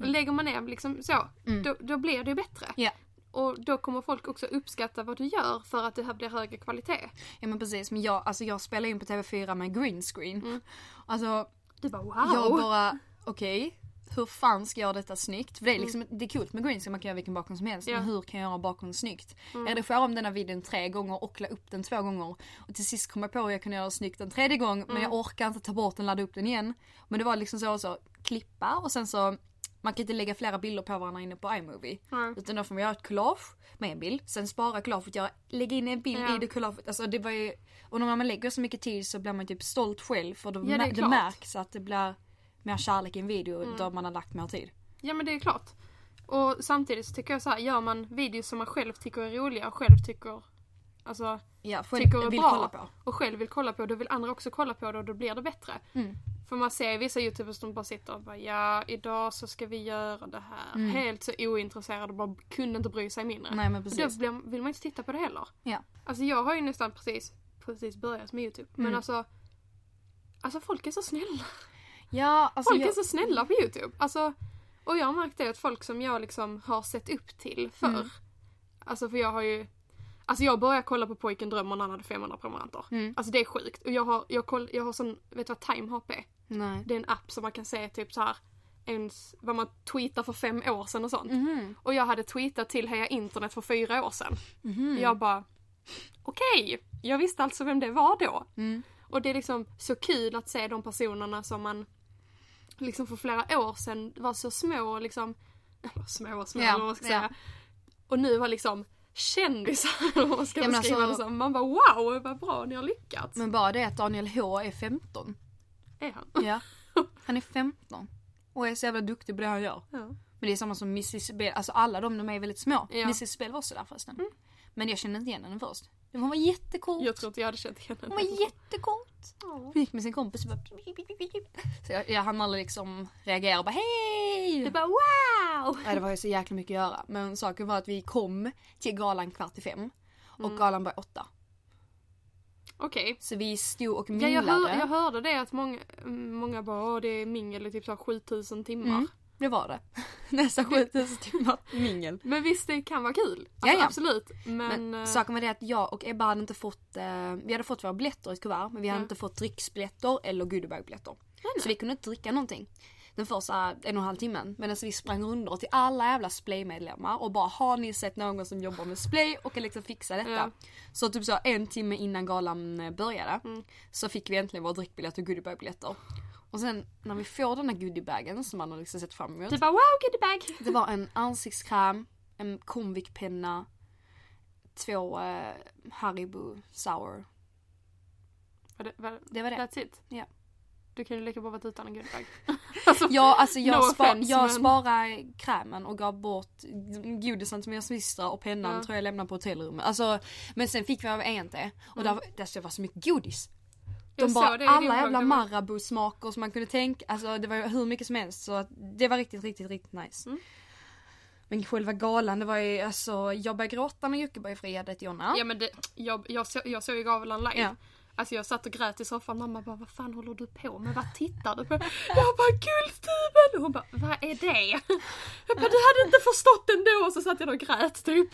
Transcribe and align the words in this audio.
Lägger 0.00 0.32
man 0.32 0.44
ner 0.44 0.60
liksom 0.60 1.02
så, 1.02 1.28
Mm. 1.46 1.62
då, 1.62 1.76
då 1.80 1.98
blir 1.98 2.24
det 2.24 2.30
ju 2.30 2.34
bättre. 2.34 2.66
Ja. 2.76 2.90
Och 3.34 3.60
då 3.64 3.78
kommer 3.78 4.00
folk 4.00 4.28
också 4.28 4.46
uppskatta 4.46 5.02
vad 5.02 5.16
du 5.16 5.24
gör 5.26 5.60
för 5.60 5.84
att 5.84 5.94
det 5.94 6.02
här 6.02 6.14
blir 6.14 6.28
högre 6.28 6.56
kvalitet. 6.56 7.10
ja 7.40 7.48
men 7.48 7.58
precis, 7.58 7.90
men 7.90 8.02
jag, 8.02 8.22
alltså 8.26 8.44
jag 8.44 8.60
spelar 8.60 8.88
in 8.88 8.98
på 8.98 9.04
TV4 9.06 9.54
med 9.54 9.74
green 9.74 10.02
screen. 10.02 10.42
Mm. 10.42 10.60
Alltså 11.06 11.46
Du 11.80 11.88
bara 11.88 12.02
wow! 12.02 12.14
jag 12.34 12.52
bara, 12.52 12.98
okej. 13.24 13.78
hur 14.16 14.26
fan 14.26 14.66
ska 14.66 14.80
jag 14.80 14.86
göra 14.86 14.92
detta 14.92 15.16
snyggt? 15.16 15.58
För 15.58 15.64
det 15.64 15.74
är 15.74 15.78
liksom, 15.78 16.04
det 16.10 16.24
är 16.24 16.28
coolt 16.28 16.52
med 16.52 16.64
green 16.64 16.80
screen, 16.80 16.92
man 16.92 17.00
kan 17.00 17.08
göra 17.08 17.14
vilken 17.14 17.34
bakgrund 17.34 17.58
som 17.58 17.66
helst. 17.66 17.88
Mm. 17.88 18.00
Ja. 18.00 18.04
Men 18.06 18.14
hur 18.14 18.22
kan 18.22 18.40
jag 18.40 18.48
göra 18.48 18.58
bakgrunden 18.58 18.94
snyggt? 18.94 19.34
Mm. 19.54 19.66
Jag 19.66 19.70
redigerade 19.70 20.04
om 20.04 20.14
denna 20.14 20.30
videon 20.30 20.62
tre 20.62 20.88
gånger 20.88 21.24
och 21.24 21.40
la 21.40 21.48
upp 21.48 21.70
den 21.70 21.82
två 21.82 22.02
gånger. 22.02 22.36
Och 22.68 22.74
till 22.74 22.86
sist 22.86 23.12
kom 23.12 23.22
jag 23.22 23.32
på 23.32 23.38
hur 23.42 23.50
jag 23.50 23.62
kunde 23.62 23.76
göra 23.76 23.90
snyggt 23.90 24.20
en 24.20 24.30
tredje 24.30 24.56
gång. 24.56 24.78
Men 24.78 24.90
Mm. 24.90 25.02
jag 25.02 25.12
orkar 25.12 25.46
inte 25.46 25.60
ta 25.60 25.72
bort 25.72 25.96
den, 25.96 26.06
ladda 26.06 26.22
upp 26.22 26.34
den 26.34 26.46
igen. 26.46 26.74
Men 27.08 27.18
det 27.18 27.24
var 27.24 27.36
liksom 27.36 27.58
så, 27.58 27.78
så 27.78 27.98
klippa 28.22 28.76
och 28.76 28.92
sen 28.92 29.06
så 29.06 29.36
man 29.84 29.94
kan 29.94 30.00
inte 30.02 30.12
lägga 30.12 30.34
flera 30.34 30.58
bilder 30.58 30.82
på 30.82 30.98
varandra 30.98 31.20
inne 31.20 31.36
på 31.36 31.54
iMovie. 31.54 31.98
Mm. 32.12 32.34
Utan 32.38 32.56
då 32.56 32.64
får 32.64 32.74
man 32.74 32.82
göra 32.82 32.92
ett 32.92 33.06
collage 33.06 33.56
med 33.78 33.92
en 33.92 33.98
bild. 34.00 34.22
Sen 34.26 34.48
spara 34.48 34.80
collaget, 34.80 35.14
göra, 35.14 35.30
lägga 35.48 35.76
in 35.76 35.88
en 35.88 36.00
bild 36.00 36.22
Ja. 36.22 36.36
i 36.36 36.38
det 36.38 36.46
collaget. 36.46 36.88
Alltså 36.88 37.06
det 37.06 37.18
var 37.18 37.30
ju, 37.30 37.52
och 37.90 38.00
när 38.00 38.16
man 38.16 38.28
lägger 38.28 38.50
så 38.50 38.60
mycket 38.60 38.80
tid 38.80 39.06
så 39.06 39.18
blir 39.18 39.32
man 39.32 39.46
typ 39.46 39.62
stolt 39.62 40.00
själv. 40.00 40.34
För 40.34 40.50
då 40.50 40.60
Ja, 40.66 40.78
det 40.78 40.90
det 40.90 41.08
märks 41.08 41.56
att 41.56 41.72
det 41.72 41.80
blir 41.80 42.14
mer 42.62 42.76
kärlek 42.76 43.16
i 43.16 43.20
en 43.20 43.26
video 43.26 43.62
Mm. 43.62 43.76
då 43.76 43.90
man 43.90 44.04
har 44.04 44.12
lagt 44.12 44.34
mer 44.34 44.46
tid. 44.48 44.70
Ja 45.00 45.14
men 45.14 45.26
det 45.26 45.32
är 45.34 45.40
klart. 45.40 45.70
Och 46.26 46.56
samtidigt 46.60 47.06
så 47.06 47.14
tycker 47.14 47.32
jag 47.32 47.42
så 47.42 47.50
här, 47.50 47.58
gör 47.58 47.80
man 47.80 48.06
videos 48.10 48.46
som 48.48 48.58
man 48.58 48.66
själv 48.66 48.92
tycker 48.92 49.20
är 49.22 49.30
roliga 49.38 49.68
och 49.68 49.74
själv 49.74 49.96
tycker 50.06 50.42
Alltså, 51.04 51.40
Ja, 51.66 51.82
Tycker 51.82 52.26
är 52.26 52.30
vill 52.30 52.40
bra. 52.40 52.50
kolla 52.50 52.68
på. 52.68 52.88
och 53.04 53.14
själv 53.14 53.38
vill 53.38 53.48
kolla 53.48 53.72
på, 53.72 53.86
då 53.86 53.94
vill 53.94 54.06
andra 54.10 54.30
också 54.30 54.50
kolla 54.50 54.74
på 54.74 54.92
det 54.92 54.98
och 54.98 55.04
då 55.04 55.14
blir 55.14 55.34
det 55.34 55.42
bättre. 55.42 55.72
Mm. 55.92 56.14
För 56.48 56.56
man 56.56 56.70
ser 56.70 56.98
vissa 56.98 57.20
youtubers 57.20 57.56
som 57.56 57.74
bara 57.74 57.84
sitter 57.84 58.14
och 58.14 58.20
bara 58.20 58.36
ja, 58.38 58.82
idag 58.86 59.34
så 59.34 59.46
ska 59.46 59.66
vi 59.66 59.82
göra 59.82 60.26
det 60.26 60.40
här. 60.50 60.74
Mm. 60.74 60.90
Helt 60.90 61.22
så 61.22 61.32
ointresserade 61.38 62.04
och 62.04 62.14
bara 62.14 62.34
kunde 62.48 62.76
inte 62.76 62.88
bry 62.88 63.10
sig 63.10 63.24
mindre. 63.24 63.54
Nej 63.54 63.68
men 63.70 63.76
Och 63.84 63.90
då 63.90 63.96
precis. 63.96 64.18
blir, 64.18 64.50
vill 64.50 64.62
man 64.62 64.68
inte 64.68 64.80
titta 64.80 65.02
på 65.02 65.12
det 65.12 65.18
heller. 65.18 65.48
Ja. 65.62 65.78
Alltså 66.04 66.24
jag 66.24 66.44
har 66.44 66.54
ju 66.54 66.60
nästan 66.60 66.90
precis, 66.92 67.32
precis 67.64 67.96
börjat 67.96 68.32
med 68.32 68.42
youtube. 68.44 68.68
Men 68.74 68.86
Mm. 68.86 68.96
alltså 68.96 69.24
Alltså 70.40 70.60
folk 70.60 70.86
är 70.86 70.90
så 70.90 71.02
snälla. 71.02 71.44
Ja, 72.10 72.52
alltså 72.54 72.70
Folk 72.72 72.82
jag, 72.82 72.88
är 72.88 72.92
så 72.92 73.04
snälla 73.04 73.44
på 73.44 73.52
youtube. 73.52 73.94
Alltså, 73.98 74.32
och 74.84 74.96
jag 74.98 75.06
har 75.06 75.12
märkt 75.12 75.38
det 75.38 75.48
att 75.48 75.58
folk 75.58 75.84
som 75.84 76.02
jag 76.02 76.20
liksom 76.20 76.62
har 76.66 76.82
sett 76.82 77.08
upp 77.08 77.38
till 77.38 77.70
förr. 77.74 77.88
Mm. 77.88 78.08
Alltså 78.84 79.08
för 79.10 79.16
jag 79.16 79.32
har 79.32 79.42
ju 79.42 79.66
Alltså 80.26 80.44
jag 80.44 80.60
började 80.60 80.82
kolla 80.82 81.06
på 81.06 81.14
Pojken 81.14 81.50
drömmer 81.50 81.76
när 81.76 81.84
han 81.84 81.90
hade 81.90 82.02
500 82.02 82.36
prenumeranter. 82.36 82.84
Mm. 82.90 83.14
Alltså 83.16 83.32
det 83.32 83.40
är 83.40 83.44
sjukt. 83.44 83.82
Och 83.82 83.90
jag 83.90 84.04
har, 84.04 84.24
jag, 84.28 84.46
koll, 84.46 84.68
jag 84.72 84.84
har 84.84 84.92
sån, 84.92 85.18
vet 85.30 85.46
du 85.46 85.52
vad 85.52 85.60
TimeHop 85.60 86.10
är? 86.10 86.24
Nej. 86.46 86.82
Det 86.86 86.94
är 86.94 86.98
en 86.98 87.08
app 87.08 87.30
som 87.30 87.42
man 87.42 87.52
kan 87.52 87.64
se 87.64 87.88
typ 87.88 88.12
så 88.12 88.20
här 88.20 88.36
ens, 88.86 89.34
vad 89.40 89.56
man 89.56 89.68
tweetar 89.92 90.22
för 90.22 90.32
fem 90.32 90.62
år 90.66 90.86
sedan 90.86 91.04
och 91.04 91.10
sånt. 91.10 91.32
Mhm. 91.32 91.74
Och 91.82 91.94
jag 91.94 92.06
hade 92.06 92.22
tweetat 92.22 92.68
till 92.68 92.88
Heja 92.88 93.06
Internet 93.06 93.52
för 93.52 93.60
fyra 93.60 94.04
år 94.04 94.10
sedan. 94.10 94.36
Mhm. 94.62 94.98
Jag 95.00 95.18
bara, 95.18 95.44
okej, 96.22 96.84
jag 97.02 97.18
visste 97.18 97.44
alltså 97.44 97.64
vem 97.64 97.80
det 97.80 97.90
var 97.90 98.18
då. 98.18 98.46
Mm. 98.56 98.82
Och 99.08 99.22
det 99.22 99.30
är 99.30 99.34
liksom 99.34 99.66
så 99.78 99.94
kul 99.94 100.36
att 100.36 100.48
se 100.48 100.68
de 100.68 100.82
personerna 100.82 101.42
som 101.42 101.62
man 101.62 101.86
liksom 102.78 103.06
för 103.06 103.16
flera 103.16 103.58
år 103.58 103.74
sedan 103.74 104.12
var 104.16 104.34
så 104.34 104.50
små 104.50 104.80
och 104.80 105.02
liksom, 105.02 105.34
små 106.08 106.40
och 106.40 106.48
små 106.48 106.60
eller 106.60 106.72
vad 106.72 106.86
man 106.86 106.96
ska 106.96 107.04
ja. 107.04 107.10
säga. 107.10 107.30
Och 108.08 108.18
nu 108.18 108.38
var 108.38 108.48
liksom 108.48 108.84
kändisar 109.14 110.26
man 110.36 110.46
ska 110.46 110.60
Ja, 110.62 110.68
beskriva 110.68 110.96
alltså- 110.96 111.22
det 111.22 111.24
som. 111.24 111.36
Man 111.36 111.52
bara 111.52 111.64
wow 111.64 112.22
vad 112.22 112.38
bra 112.38 112.64
ni 112.64 112.74
har 112.74 112.82
lyckats. 112.82 113.36
Men 113.36 113.50
bara 113.50 113.72
det 113.72 113.84
att 113.84 113.96
Daniel 113.96 114.28
H 114.28 114.60
är 114.60 114.70
15. 114.70 115.34
Är 116.00 116.12
han? 116.12 116.44
Ja. 116.44 116.60
Han 117.24 117.36
är 117.36 117.40
15. 117.40 118.08
Och 118.52 118.68
är 118.68 118.74
så 118.74 118.86
jävla 118.86 119.00
duktig 119.00 119.34
på 119.36 119.40
det 119.42 119.48
han 119.48 119.62
gör. 119.62 119.82
Ja. 119.90 119.98
Men 119.98 120.16
det 120.40 120.52
är 120.52 120.56
samma 120.56 120.74
som 120.74 120.88
Mrs 120.88 121.30
Bell, 121.30 121.52
alltså 121.54 121.72
alla 121.72 122.00
de, 122.00 122.18
de 122.18 122.28
är 122.28 122.40
väldigt 122.40 122.58
små. 122.58 122.88
Ja. 122.90 123.00
Mrs 123.02 123.38
Bell 123.38 123.52
var 123.52 123.58
också 123.58 123.74
där 123.74 123.84
förresten. 123.84 124.16
Men 124.74 124.88
jag 124.88 124.98
kände 124.98 125.18
inte 125.18 125.30
igen 125.30 125.44
henne 125.44 125.58
först. 125.58 125.90
Hon 126.12 126.28
var 126.28 126.36
jättecool. 126.36 127.04
Jag 127.04 127.16
tror 127.16 127.28
inte 127.30 127.40
jag 127.40 127.46
hade 127.48 127.56
känt 127.58 127.78
igen 127.78 127.96
Hon 128.00 128.10
henne. 128.10 128.22
var 128.30 128.40
jättecoolt. 128.40 129.34
Hon 129.42 129.72
gick 129.74 129.92
med 129.92 130.02
sin 130.02 130.12
kompis 130.12 130.44
och 130.44 130.48
bara... 130.50 130.58
Så 131.86 131.92
jag, 131.92 132.10
jag 132.10 132.22
hann 132.22 132.40
aldrig 132.40 132.62
liksom 132.62 133.08
reagera 133.24 133.58
och 133.58 133.64
bara 133.64 133.70
hej! 133.70 134.64
Det 134.64 134.70
bara 134.70 134.86
wow! 134.86 135.78
Ja, 135.84 135.94
det 135.94 136.00
var 136.00 136.10
ju 136.10 136.16
så 136.16 136.28
jäkla 136.28 136.56
mycket 136.56 136.70
att 136.80 136.84
göra. 136.90 137.04
Men 137.08 137.36
saken 137.36 137.66
var 137.66 137.78
att 137.78 137.88
vi 137.88 138.02
kom 138.02 138.50
till 138.78 138.92
galan 138.96 139.30
kvart 139.30 139.58
i 139.58 139.60
fem. 139.60 139.90
Och 140.26 140.44
Mm. 140.44 140.56
galan 140.56 140.84
var 140.84 140.98
åtta. 140.98 141.26
Okej. 142.76 143.16
Så 143.20 143.36
vi 143.36 143.56
stod 143.56 143.96
och 143.96 144.10
Ja, 144.10 144.12
minglade. 144.12 144.34
jag, 144.34 144.42
hör, 144.68 144.78
jag 144.78 144.86
hörde 144.86 145.20
det 145.20 145.40
att 145.40 145.52
många, 145.52 145.78
många 146.30 146.62
bara 146.62 147.00
det 147.00 147.08
är 147.08 147.26
mingel 147.26 147.66
i 147.66 147.70
typ 147.70 147.84
så 147.84 147.90
här 147.92 147.96
7000 147.96 148.64
timmar. 148.64 148.86
Mm. 148.88 149.08
Det 149.38 149.48
var 149.48 149.68
det. 149.68 149.80
Nästan 150.36 150.64
7000 150.64 151.16
timmar 151.16 151.58
mingel. 151.72 152.18
Men 152.22 152.42
visst 152.42 152.66
det 152.66 152.82
kan 152.82 153.02
vara 153.02 153.12
kul. 153.12 153.48
Alltså, 153.60 153.78
Ja. 153.78 153.84
Absolut. 153.86 154.30
Men, 154.46 154.56
Men 154.90 154.94
eh, 154.94 155.04
saken 155.06 155.34
var 155.34 155.40
det 155.40 155.48
att 155.50 155.56
jag 155.62 155.92
och 155.92 156.04
Ebba 156.06 156.24
hade 156.24 156.40
inte 156.40 156.54
fått, 156.54 156.96
eh, 156.96 157.32
vi 157.44 157.52
hade 157.52 157.64
fått 157.64 157.84
våra 157.84 157.92
biljetter 157.94 158.30
i 158.30 158.34
ett 158.34 158.40
kuvert 158.40 158.70
men 158.72 158.82
vi 158.82 158.88
hade 158.88 158.98
Ja. 159.00 159.02
inte 159.02 159.14
fått 159.14 159.36
drycksbiljetter 159.36 160.18
eller 160.24 160.44
goodiebalbiljetter. 160.44 161.14
Så 161.62 161.68
vi 161.68 161.74
kunde 161.74 161.92
inte 161.92 162.10
dricka 162.10 162.32
någonting. 162.32 162.66
den 163.16 163.26
första 163.26 163.54
en 163.70 163.76
och 163.82 163.86
en 163.86 163.98
halv 163.98 164.16
timmen. 164.16 164.54
Men 164.58 164.70
alltså 164.70 164.86
vi 164.86 164.92
sprang 164.92 165.22
runt 165.24 165.60
till 165.60 165.68
alla 165.72 166.04
jävla 166.04 166.30
Splay-medlemmar 166.30 167.22
och 167.22 167.32
bara 167.32 167.46
har 167.48 167.76
ni 167.76 167.92
sett 167.92 168.16
någon 168.16 168.46
som 168.46 168.58
jobbar 168.62 168.84
med 168.84 168.98
Splay 168.98 169.36
och 169.44 169.52
kan 169.52 169.62
liksom 169.62 169.82
fixa 169.82 170.16
detta? 170.16 170.30
Ja. 170.30 170.50
Så 170.92 171.08
typ 171.08 171.24
så 171.24 171.38
en 171.44 171.66
timme 171.66 171.96
innan 171.96 172.26
galan 172.26 172.80
eh, 172.80 172.90
började 172.90 173.40
Mm. 173.44 173.64
så 173.90 174.08
fick 174.08 174.30
vi 174.30 174.36
äntligen 174.36 174.62
våra 174.62 174.72
drickbiljetter 174.72 175.22
och 175.22 175.26
goodiebag-biljetter. 175.26 175.94
Och 176.54 176.60
sen 176.60 176.86
när 177.02 177.14
vi 177.14 177.24
får 177.24 177.56
den 177.56 177.68
här 177.68 177.76
goodiebagen 177.76 178.44
som 178.44 178.58
man 178.58 178.70
har 178.70 178.78
liksom 178.78 179.00
sett 179.00 179.14
fram 179.14 179.34
emot. 179.34 179.50
Du 179.50 179.58
bara 179.58 179.70
wow 179.70 179.80
goodiebag! 180.02 180.56
Det 180.64 180.70
var 180.70 180.88
en 180.88 181.08
ansiktskräm, 181.12 182.06
en 182.36 182.58
Comviq-penna, 182.58 183.66
två 184.74 185.20
eh, 185.20 185.54
Haribo 185.92 186.56
Sour. 186.72 187.24
Var 188.76 188.84
det, 188.84 188.92
var, 188.96 189.20
Det 189.30 189.42
var 189.42 189.50
det. 189.50 189.56
That's 189.56 189.78
it? 189.78 190.00
Ja. 190.08 190.24
Du 190.94 191.04
kan 191.04 191.16
ju 191.16 191.22
lika 191.24 191.40
bra 191.40 191.50
varit 191.50 191.64
utan 191.64 191.86
en 191.86 191.94
goodiebag. 191.94 192.26
alltså, 192.86 193.06
Ja, 193.10 193.36
alltså 193.38 193.58
jag, 193.58 193.76
No 193.84 193.90
spa, 193.94 194.04
offense, 194.04 194.30
jag 194.30 194.40
men- 194.42 194.50
sparade 194.50 195.24
krämen 195.38 195.86
och 195.86 195.98
gav 195.98 196.20
bort 196.20 196.62
godisen 197.22 197.62
till 197.62 197.70
mina 197.70 197.82
systrar 197.82 198.28
och 198.30 198.40
pennan 198.40 198.74
Ja. 198.76 198.82
tror 198.82 198.94
jag 198.94 199.02
lämnade 199.02 199.28
på 199.28 199.34
hotellrummet. 199.34 199.86
Alltså, 199.86 200.18
men 200.54 200.68
sen 200.68 200.84
fick 200.84 201.04
vi 201.04 201.08
av 201.08 201.20
ENT 201.20 201.54
och 201.96 202.02
där, 202.04 202.20
där 202.36 202.60
var 202.60 202.70
så 202.70 202.82
mycket 202.82 203.04
godis. 203.04 203.48
De 204.16 204.22
Jag 204.22 204.32
bara, 204.32 204.58
det 204.58 204.68
alla 204.68 204.94
jävla 204.94 205.18
det 205.18 205.24
Marabou-smaker 205.24 206.30
som 206.30 206.40
man 206.40 206.50
kunde 206.50 206.66
tänka, 206.66 207.04
alltså 207.08 207.38
det 207.38 207.48
var 207.48 207.68
hur 207.68 207.86
mycket 207.86 208.06
som 208.06 208.16
helst 208.16 208.44
så 208.44 208.52
att 208.52 208.68
det 208.70 209.08
var 209.08 209.16
riktigt, 209.16 209.44
riktigt, 209.44 209.68
riktigt 209.68 209.92
nice. 209.92 210.28
Mm. 210.28 210.40
Men 211.48 211.64
själva 211.64 211.92
galan, 211.92 212.38
det 212.38 212.44
var 212.44 212.56
ju 212.56 212.80
alltså, 212.80 213.32
jag 213.32 213.56
började 213.56 213.76
gråta 213.76 214.08
när 214.08 214.18
Jockiboi 214.18 214.56
friade 214.56 214.94
till 214.94 215.06
Jonna. 215.06 215.34
Ja 215.38 215.44
men 215.44 215.58
det, 215.58 215.70
jag, 215.94 216.26
jag, 216.28 216.46
så, 216.46 216.60
jag 216.64 216.82
såg 216.82 216.96
ju 216.96 217.02
gavelan 217.02 217.40
live. 217.40 217.60
Ja. 217.60 217.76
Alltså 218.16 218.34
jag 218.34 218.46
satt 218.46 218.66
och 218.66 218.72
grät 218.72 219.00
i 219.00 219.04
soffan, 219.04 219.38
mamma 219.38 219.62
bara 219.62 219.76
vad 219.76 219.88
fan 219.88 220.14
håller 220.14 220.34
du 220.34 220.46
på 220.46 220.78
med? 220.78 220.94
Vad 220.94 221.14
tittar 221.14 221.56
du 221.56 221.64
på? 221.64 221.74
Jag 222.08 222.36
bara 222.36 222.50
guldtuben! 222.50 223.50
Och 223.54 223.62
hon 223.62 223.72
bara 223.72 223.84
vad 223.90 224.10
är 224.10 224.34
det? 224.34 224.80
Jag 225.46 225.56
bara 225.56 225.68
du 225.68 225.80
hade 225.88 226.06
inte 226.06 226.18
förstått 226.24 226.70
ändå! 226.70 227.06
Och 227.06 227.12
så 227.12 227.20
satt 227.20 227.40
jag 227.40 227.48
och 227.48 227.58
grät 227.58 228.04
typ. 228.04 228.28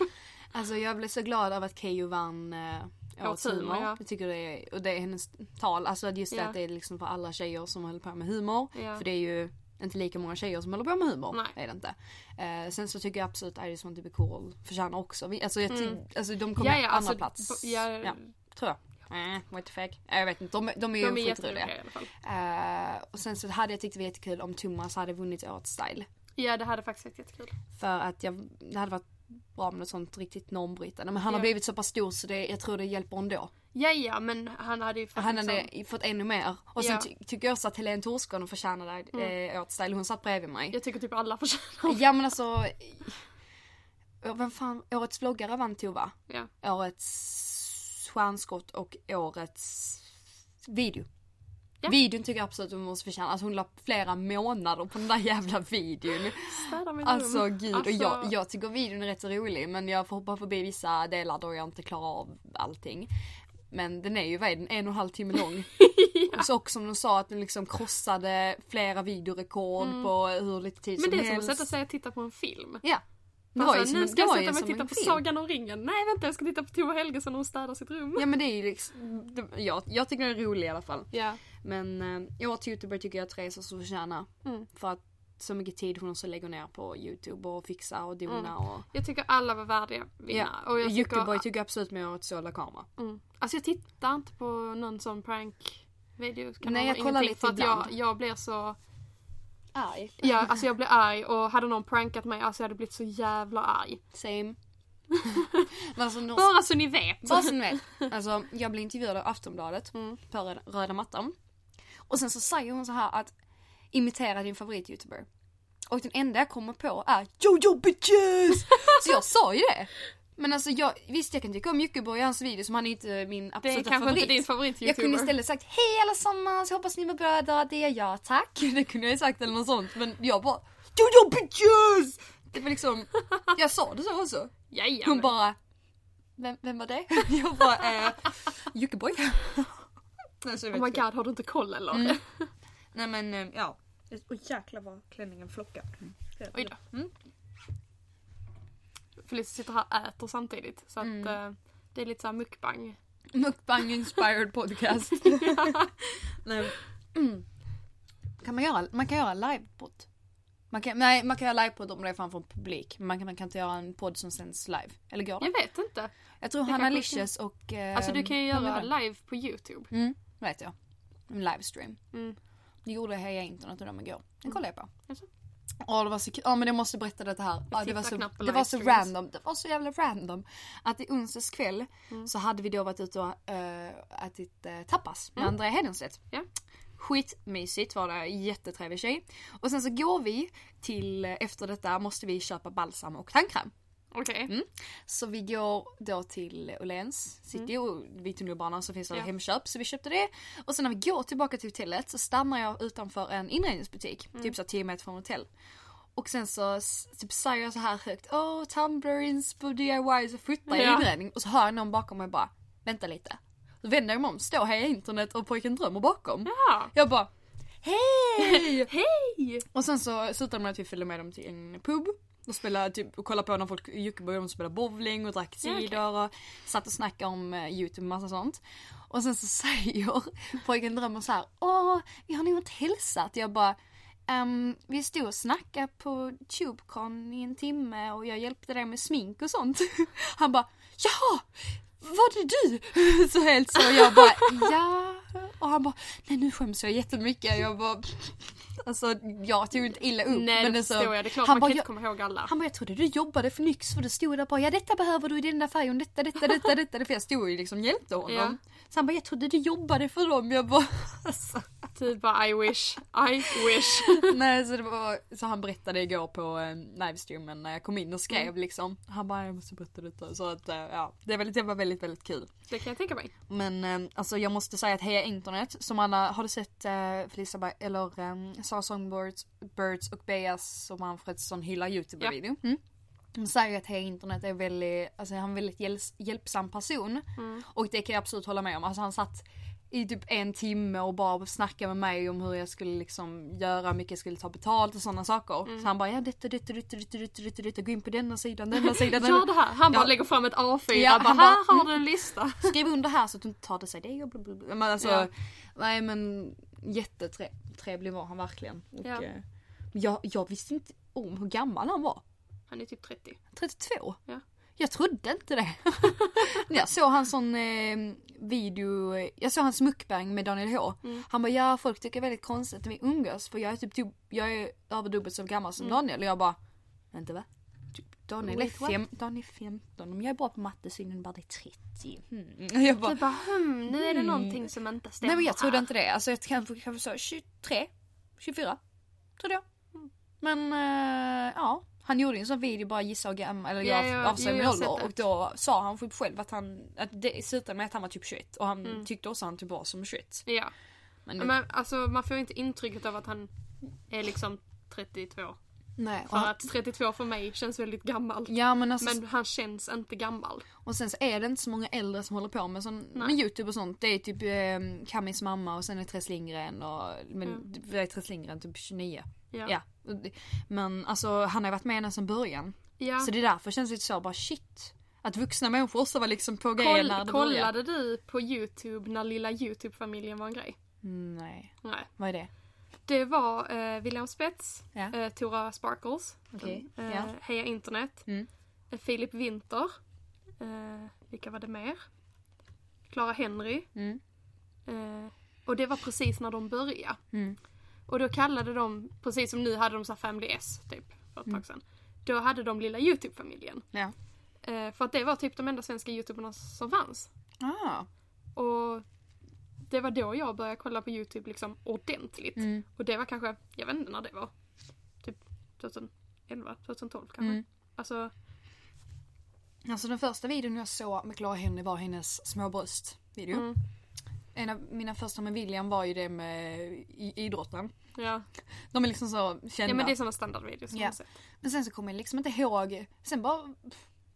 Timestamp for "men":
31.11-31.21, 34.19-34.47, 42.13-42.25, 59.69-59.87, 63.71-64.01, 71.09-71.19, 78.25-78.39, 81.63-82.01, 120.41-120.53, 129.95-130.15, 135.17-135.21, 143.07-143.33, 162.99-163.07, 176.55-176.67, 250.63-250.73, 273.47-273.83, 304.75-304.91, 306.01-306.51, 335.35-335.45, 340.39-340.73, 351.23-351.37, 351.37-351.65, 358.75-358.91, 359.19-359.27, 367.29-367.47, 370.67-371.05, 429.95-430.05, 431.61-431.71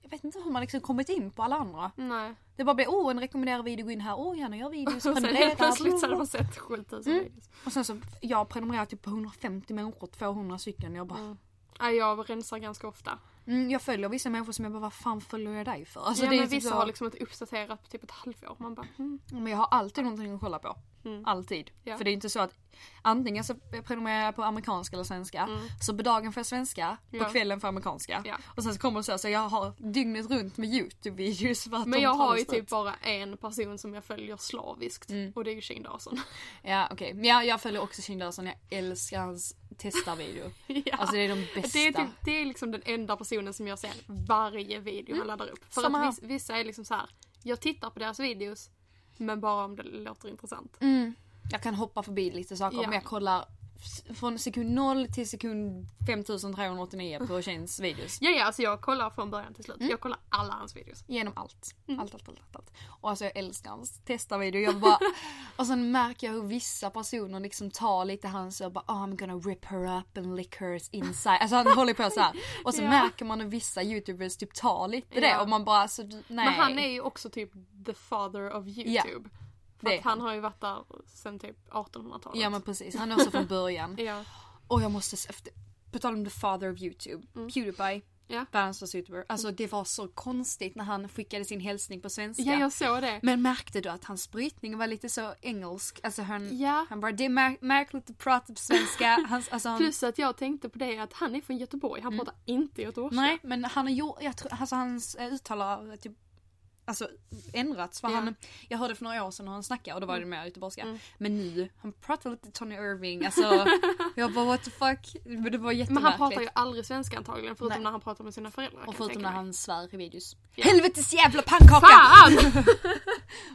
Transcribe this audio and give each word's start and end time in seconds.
jag 0.01 0.09
vet 0.09 0.23
inte 0.23 0.39
hur 0.39 0.51
man 0.51 0.61
liksom 0.61 0.81
kommit 0.81 1.09
in 1.09 1.31
på 1.31 1.43
alla 1.43 1.55
andra. 1.55 1.91
Nej. 1.95 2.33
Det 2.55 2.63
bara 2.63 2.75
blev 2.75 2.87
oh 2.87 3.11
en 3.11 3.19
rekommenderad 3.19 3.65
video, 3.65 3.85
gå 3.85 3.91
in 3.91 4.01
här, 4.01 4.15
oh 4.15 4.37
gärna 4.39 4.57
gör 4.57 4.69
videos, 4.69 5.03
prenumerera. 5.03 5.37
helt 5.37 5.57
plötsligt 5.57 5.99
så 5.99 6.05
hade 6.05 6.17
man 6.17 6.27
sett 6.27 6.57
7000 6.57 7.13
Mm. 7.13 7.23
videos. 7.25 7.49
Och 7.65 7.71
sen 7.71 7.85
så, 7.85 7.97
jag 8.21 8.49
prenumererar 8.49 8.85
typ 8.85 9.01
på 9.01 9.09
150 9.09 9.73
människor, 9.73 10.07
200 10.07 10.57
stycken. 10.57 10.95
Jag 10.95 11.07
bara, 11.07 11.19
Mm. 11.19 11.37
Ja, 11.79 11.91
jag 11.91 12.29
rensar 12.29 12.57
ganska 12.57 12.87
ofta. 12.87 13.19
Mm, 13.47 13.69
jag 13.69 13.81
följer 13.81 14.09
vissa 14.09 14.29
människor 14.29 14.51
som 14.51 14.65
jag 14.65 14.71
bara, 14.71 14.79
vad 14.79 14.93
fan 14.93 15.21
följer 15.21 15.51
jag 15.51 15.65
dig 15.65 15.85
för? 15.85 16.01
Alltså 16.01 16.23
ja, 16.23 16.29
det 16.29 16.37
men 16.37 16.45
typ 16.45 16.57
vissa 16.57 16.69
så, 16.69 16.75
har 16.75 16.85
liksom 16.85 17.05
inte 17.05 17.17
uppdaterat 17.17 17.83
på 17.83 17.89
typ 17.89 18.03
ett 18.03 18.11
halvår. 18.11 18.55
Man 18.59 18.75
bara, 18.75 18.87
mm. 18.97 19.19
men 19.31 19.47
jag 19.47 19.57
har 19.57 19.67
alltid 19.71 20.03
någonting 20.03 20.33
att 20.33 20.41
kolla 20.41 20.59
på. 20.59 20.77
Mm. 21.05 21.25
Alltid. 21.25 21.71
Ja. 21.83 21.97
För 21.97 22.03
det 22.03 22.11
är 22.11 22.13
inte 22.13 22.29
så 22.29 22.39
att 22.39 22.53
antingen 23.01 23.43
så 23.43 23.55
prenumererar 23.85 24.25
jag 24.25 24.35
på 24.35 24.43
amerikanska 24.43 24.95
eller 24.95 25.03
svenska. 25.03 25.41
Mm. 25.41 25.59
Så 25.81 25.97
på 25.97 26.03
dagen 26.03 26.33
får 26.33 26.39
jag 26.39 26.45
svenska, 26.45 26.97
på 27.11 27.17
Ja. 27.17 27.29
kvällen 27.29 27.59
får 27.59 27.67
jag 27.67 27.69
amerikanska. 27.69 28.21
Ja. 28.25 28.37
Och 28.45 28.63
sen 28.63 28.73
så 28.73 28.79
kommer 28.79 28.99
det 28.99 29.03
så, 29.03 29.17
så 29.17 29.29
jag 29.29 29.49
har 29.49 29.73
dygnet 29.77 30.29
runt 30.29 30.57
med 30.57 30.69
YouTube-videos 30.69 31.85
Men 31.85 32.01
jag 32.01 32.13
har 32.13 32.37
ju 32.37 32.43
typ 32.43 32.69
bara 32.69 32.93
en 32.95 33.37
person 33.37 33.77
som 33.77 33.93
jag 33.93 34.03
följer 34.03 34.37
slaviskt. 34.37 35.09
Mm. 35.09 35.31
Och 35.35 35.43
det 35.43 35.51
är 35.51 35.55
ju 35.55 35.61
Shane 35.61 35.83
Dawson. 35.83 36.21
Ja 36.63 36.87
okej, 36.91 37.13
men 37.13 37.25
jag, 37.25 37.45
jag 37.45 37.61
följer 37.61 37.81
också 37.81 38.01
Shane 38.01 38.25
Dawson, 38.25 38.45
jag 38.45 38.55
älskar 38.69 39.19
hans 39.19 39.55
testarvideo. 39.77 40.51
ja. 40.67 40.95
Alltså 40.97 41.15
det 41.15 41.21
är 41.25 41.29
de 41.29 41.61
bästa. 41.61 41.77
Det 41.79 41.87
är, 41.87 41.91
typ, 41.91 42.09
det 42.25 42.41
är 42.41 42.45
liksom 42.45 42.71
den 42.71 42.81
enda 42.85 43.17
personen 43.17 43.53
som 43.53 43.67
jag 43.67 43.79
ser 43.79 43.91
varje 44.27 44.79
video 44.79 45.17
han 45.17 45.27
laddar 45.27 45.47
upp. 45.47 45.73
För 45.73 45.81
Samma 45.81 46.07
att 46.07 46.17
vis, 46.17 46.23
vissa 46.23 46.57
är 46.57 46.63
liksom 46.63 46.85
så 46.85 46.93
här. 46.93 47.09
jag 47.43 47.59
tittar 47.59 47.89
på 47.89 47.99
deras 47.99 48.19
videos 48.19 48.69
men 49.17 49.39
bara 49.41 49.65
om 49.65 49.75
det 49.75 49.83
låter 49.83 50.29
intressant. 50.29 50.77
Mm. 50.81 51.15
Jag 51.51 51.61
kan 51.61 51.75
hoppa 51.75 52.03
förbi 52.03 52.31
lite 52.31 52.57
saker 52.57 52.77
Ja. 52.77 52.83
men 52.83 52.93
jag 52.93 53.03
kollar 53.03 53.45
från 54.15 54.39
sekund 54.39 54.69
0 54.69 55.07
till 55.07 55.29
sekund 55.29 55.87
5389 56.07 57.19
på 57.27 57.41
Shanes 57.41 57.79
videos. 57.79 58.17
Ja, 58.21 58.29
ja, 58.29 58.45
alltså 58.45 58.61
jag 58.61 58.81
kollar 58.81 59.09
från 59.09 59.31
början 59.31 59.53
till 59.53 59.63
slut. 59.63 59.77
Mm. 59.77 59.89
Jag 59.89 59.99
kollar 59.99 60.19
alla 60.29 60.53
hans 60.53 60.75
videos. 60.75 61.03
Genom 61.07 61.33
allt. 61.35 61.75
Mm. 61.87 61.99
Allt, 61.99 62.13
allt, 62.13 62.29
allt, 62.29 62.39
allt. 62.55 62.71
Och 63.01 63.09
alltså 63.09 63.25
jag 63.25 63.37
älskar 63.37 63.69
hans 63.69 63.99
testarvideo. 64.05 64.61
Jag 64.61 64.79
bara... 64.79 64.99
och 65.55 65.67
sen 65.67 65.91
märker 65.91 66.27
jag 66.27 66.33
hur 66.33 66.43
vissa 66.43 66.89
personer 66.89 67.39
liksom 67.39 67.71
tar 67.71 68.05
lite 68.05 68.27
hans 68.27 68.61
och 68.61 68.71
bara 68.71 68.83
oh, 68.87 69.03
I'm 69.03 69.15
gonna 69.15 69.35
rip 69.35 69.65
her 69.65 69.97
up 69.99 70.17
and 70.17 70.35
lick 70.35 70.55
her 70.55 70.81
inside. 70.91 71.37
Alltså 71.41 71.55
han 71.55 71.67
håller 71.67 71.93
på 71.93 72.09
så 72.09 72.19
här. 72.19 72.33
Och 72.63 72.73
så 72.73 72.81
Ja. 72.81 72.89
märker 72.89 73.25
man 73.25 73.41
hur 73.41 73.47
vissa 73.47 73.83
youtubers 73.83 74.37
typ 74.37 74.53
tar 74.53 74.87
lite 74.87 75.19
det 75.19 75.27
Ja. 75.27 75.41
och 75.41 75.49
man 75.49 75.65
bara 75.65 75.79
alltså 75.81 76.03
nej. 76.03 76.21
Men 76.27 76.47
han 76.47 76.79
är 76.79 76.87
ju 76.87 77.01
också 77.01 77.29
typ 77.29 77.51
the 77.85 77.93
father 77.93 78.53
of 78.53 78.67
YouTube. 78.67 79.29
För 79.79 79.89
det 79.89 79.97
att 79.97 80.03
han 80.03 80.21
har 80.21 80.33
ju 80.33 80.39
varit 80.39 80.61
där 80.61 80.83
sen 81.07 81.39
typ 81.39 81.69
1800-talet. 81.69 82.41
Ja 82.41 82.49
men 82.49 82.61
precis, 82.61 82.95
han 82.95 83.11
är 83.11 83.15
också 83.15 83.31
från 83.31 83.47
början. 83.57 83.95
ja. 83.99 84.23
Och 84.67 84.81
jag 84.81 84.91
måste, 84.91 85.13
s- 85.15 85.25
efter, 85.29 85.53
på 85.91 85.99
tal 85.99 86.13
om 86.13 86.25
the 86.25 86.31
father 86.31 86.73
of 86.73 86.81
YouTube, 86.81 87.27
Mm. 87.35 87.49
Pewdiepie. 87.51 88.01
Ja. 88.27 88.45
Världens 88.51 88.77
största 88.77 88.97
youtuber. 88.97 89.25
Alltså 89.29 89.51
det 89.51 89.71
var 89.71 89.83
så 89.83 90.07
konstigt 90.07 90.75
när 90.75 90.83
han 90.83 91.09
skickade 91.09 91.45
sin 91.45 91.59
hälsning 91.59 92.01
på 92.01 92.09
svenska. 92.09 92.43
Ja, 92.43 92.59
jag 92.59 92.71
såg 92.73 93.01
det. 93.01 93.19
Men 93.23 93.41
märkte 93.41 93.81
du 93.81 93.89
att 93.89 94.03
hans 94.05 94.31
brytning 94.31 94.77
var 94.77 94.87
lite 94.87 95.09
så 95.09 95.33
engelsk? 95.41 95.99
Alltså 96.03 96.21
han, 96.21 96.57
Ja. 96.57 96.85
han 96.89 96.99
bara, 97.01 97.11
det 97.11 97.25
är 97.25 97.29
mär- 97.29 97.57
märkligt 97.61 98.09
att 98.09 98.17
prata 98.17 98.53
på 98.53 98.59
svenska. 98.59 99.25
Hans, 99.29 99.49
alltså, 99.49 99.69
han, 99.69 99.77
Plus 99.77 100.03
att 100.03 100.17
jag 100.17 100.37
tänkte 100.37 100.69
på 100.69 100.77
det 100.79 100.97
att 100.97 101.13
han 101.13 101.35
är 101.35 101.41
från 101.41 101.57
Göteborg, 101.57 102.01
han 102.01 102.17
pratar 102.17 102.35
inte 102.45 102.81
göteborgska. 102.81 103.21
nej 103.21 103.39
men 103.43 103.63
han 103.63 103.85
har 103.87 103.93
gjort, 103.93 104.17
jag 104.21 104.37
tror, 104.37 104.53
alltså 104.53 104.75
hans 104.75 105.15
eh, 105.15 105.33
uttal 105.33 105.61
har 105.61 105.97
typ 105.97 106.13
Alltså 106.87 107.09
ändrats 107.53 108.01
för 108.01 108.09
Ja. 108.09 108.15
han, 108.15 108.35
jag 108.67 108.77
hörde 108.77 108.95
för 108.95 109.03
några 109.03 109.23
år 109.23 109.31
sedan 109.31 109.45
när 109.45 109.53
han 109.53 109.63
snackade 109.63 109.95
och 109.95 110.01
då 110.01 110.07
var 110.07 110.19
det 110.19 110.25
mer 110.25 110.45
göteborgska. 110.45 110.81
Mm. 110.81 110.99
Men 111.17 111.37
nu, 111.37 111.69
han 111.81 111.91
pratar 111.93 112.29
lite 112.29 112.51
Tony 112.51 112.75
Irving, 112.75 113.25
alltså 113.25 113.41
jag 114.15 114.33
bara 114.33 114.45
what 114.45 114.63
the 114.63 114.71
fuck. 114.71 115.15
Men 115.25 115.51
det 115.51 115.57
var 115.57 115.67
Men 115.69 115.77
jättemärkligt. 115.77 116.19
han 116.19 116.29
pratar 116.29 116.41
ju 116.41 116.49
aldrig 116.53 116.85
svenska 116.85 117.17
antagligen 117.17 117.55
förutom 117.55 117.75
Nej. 117.77 117.83
när 117.83 117.91
han 117.91 118.01
pratar 118.01 118.23
med 118.23 118.33
sina 118.33 118.51
föräldrar. 118.51 118.87
och 118.87 118.95
förutom 118.95 119.21
när 119.21 119.31
han 119.31 119.53
svär 119.53 119.93
i 119.93 119.97
videos. 119.97 120.35
Ja. 120.55 120.63
Helvetes 120.63 121.13
jävla 121.13 121.41
pannkaka! 121.41 121.87
Fan! 121.87 122.33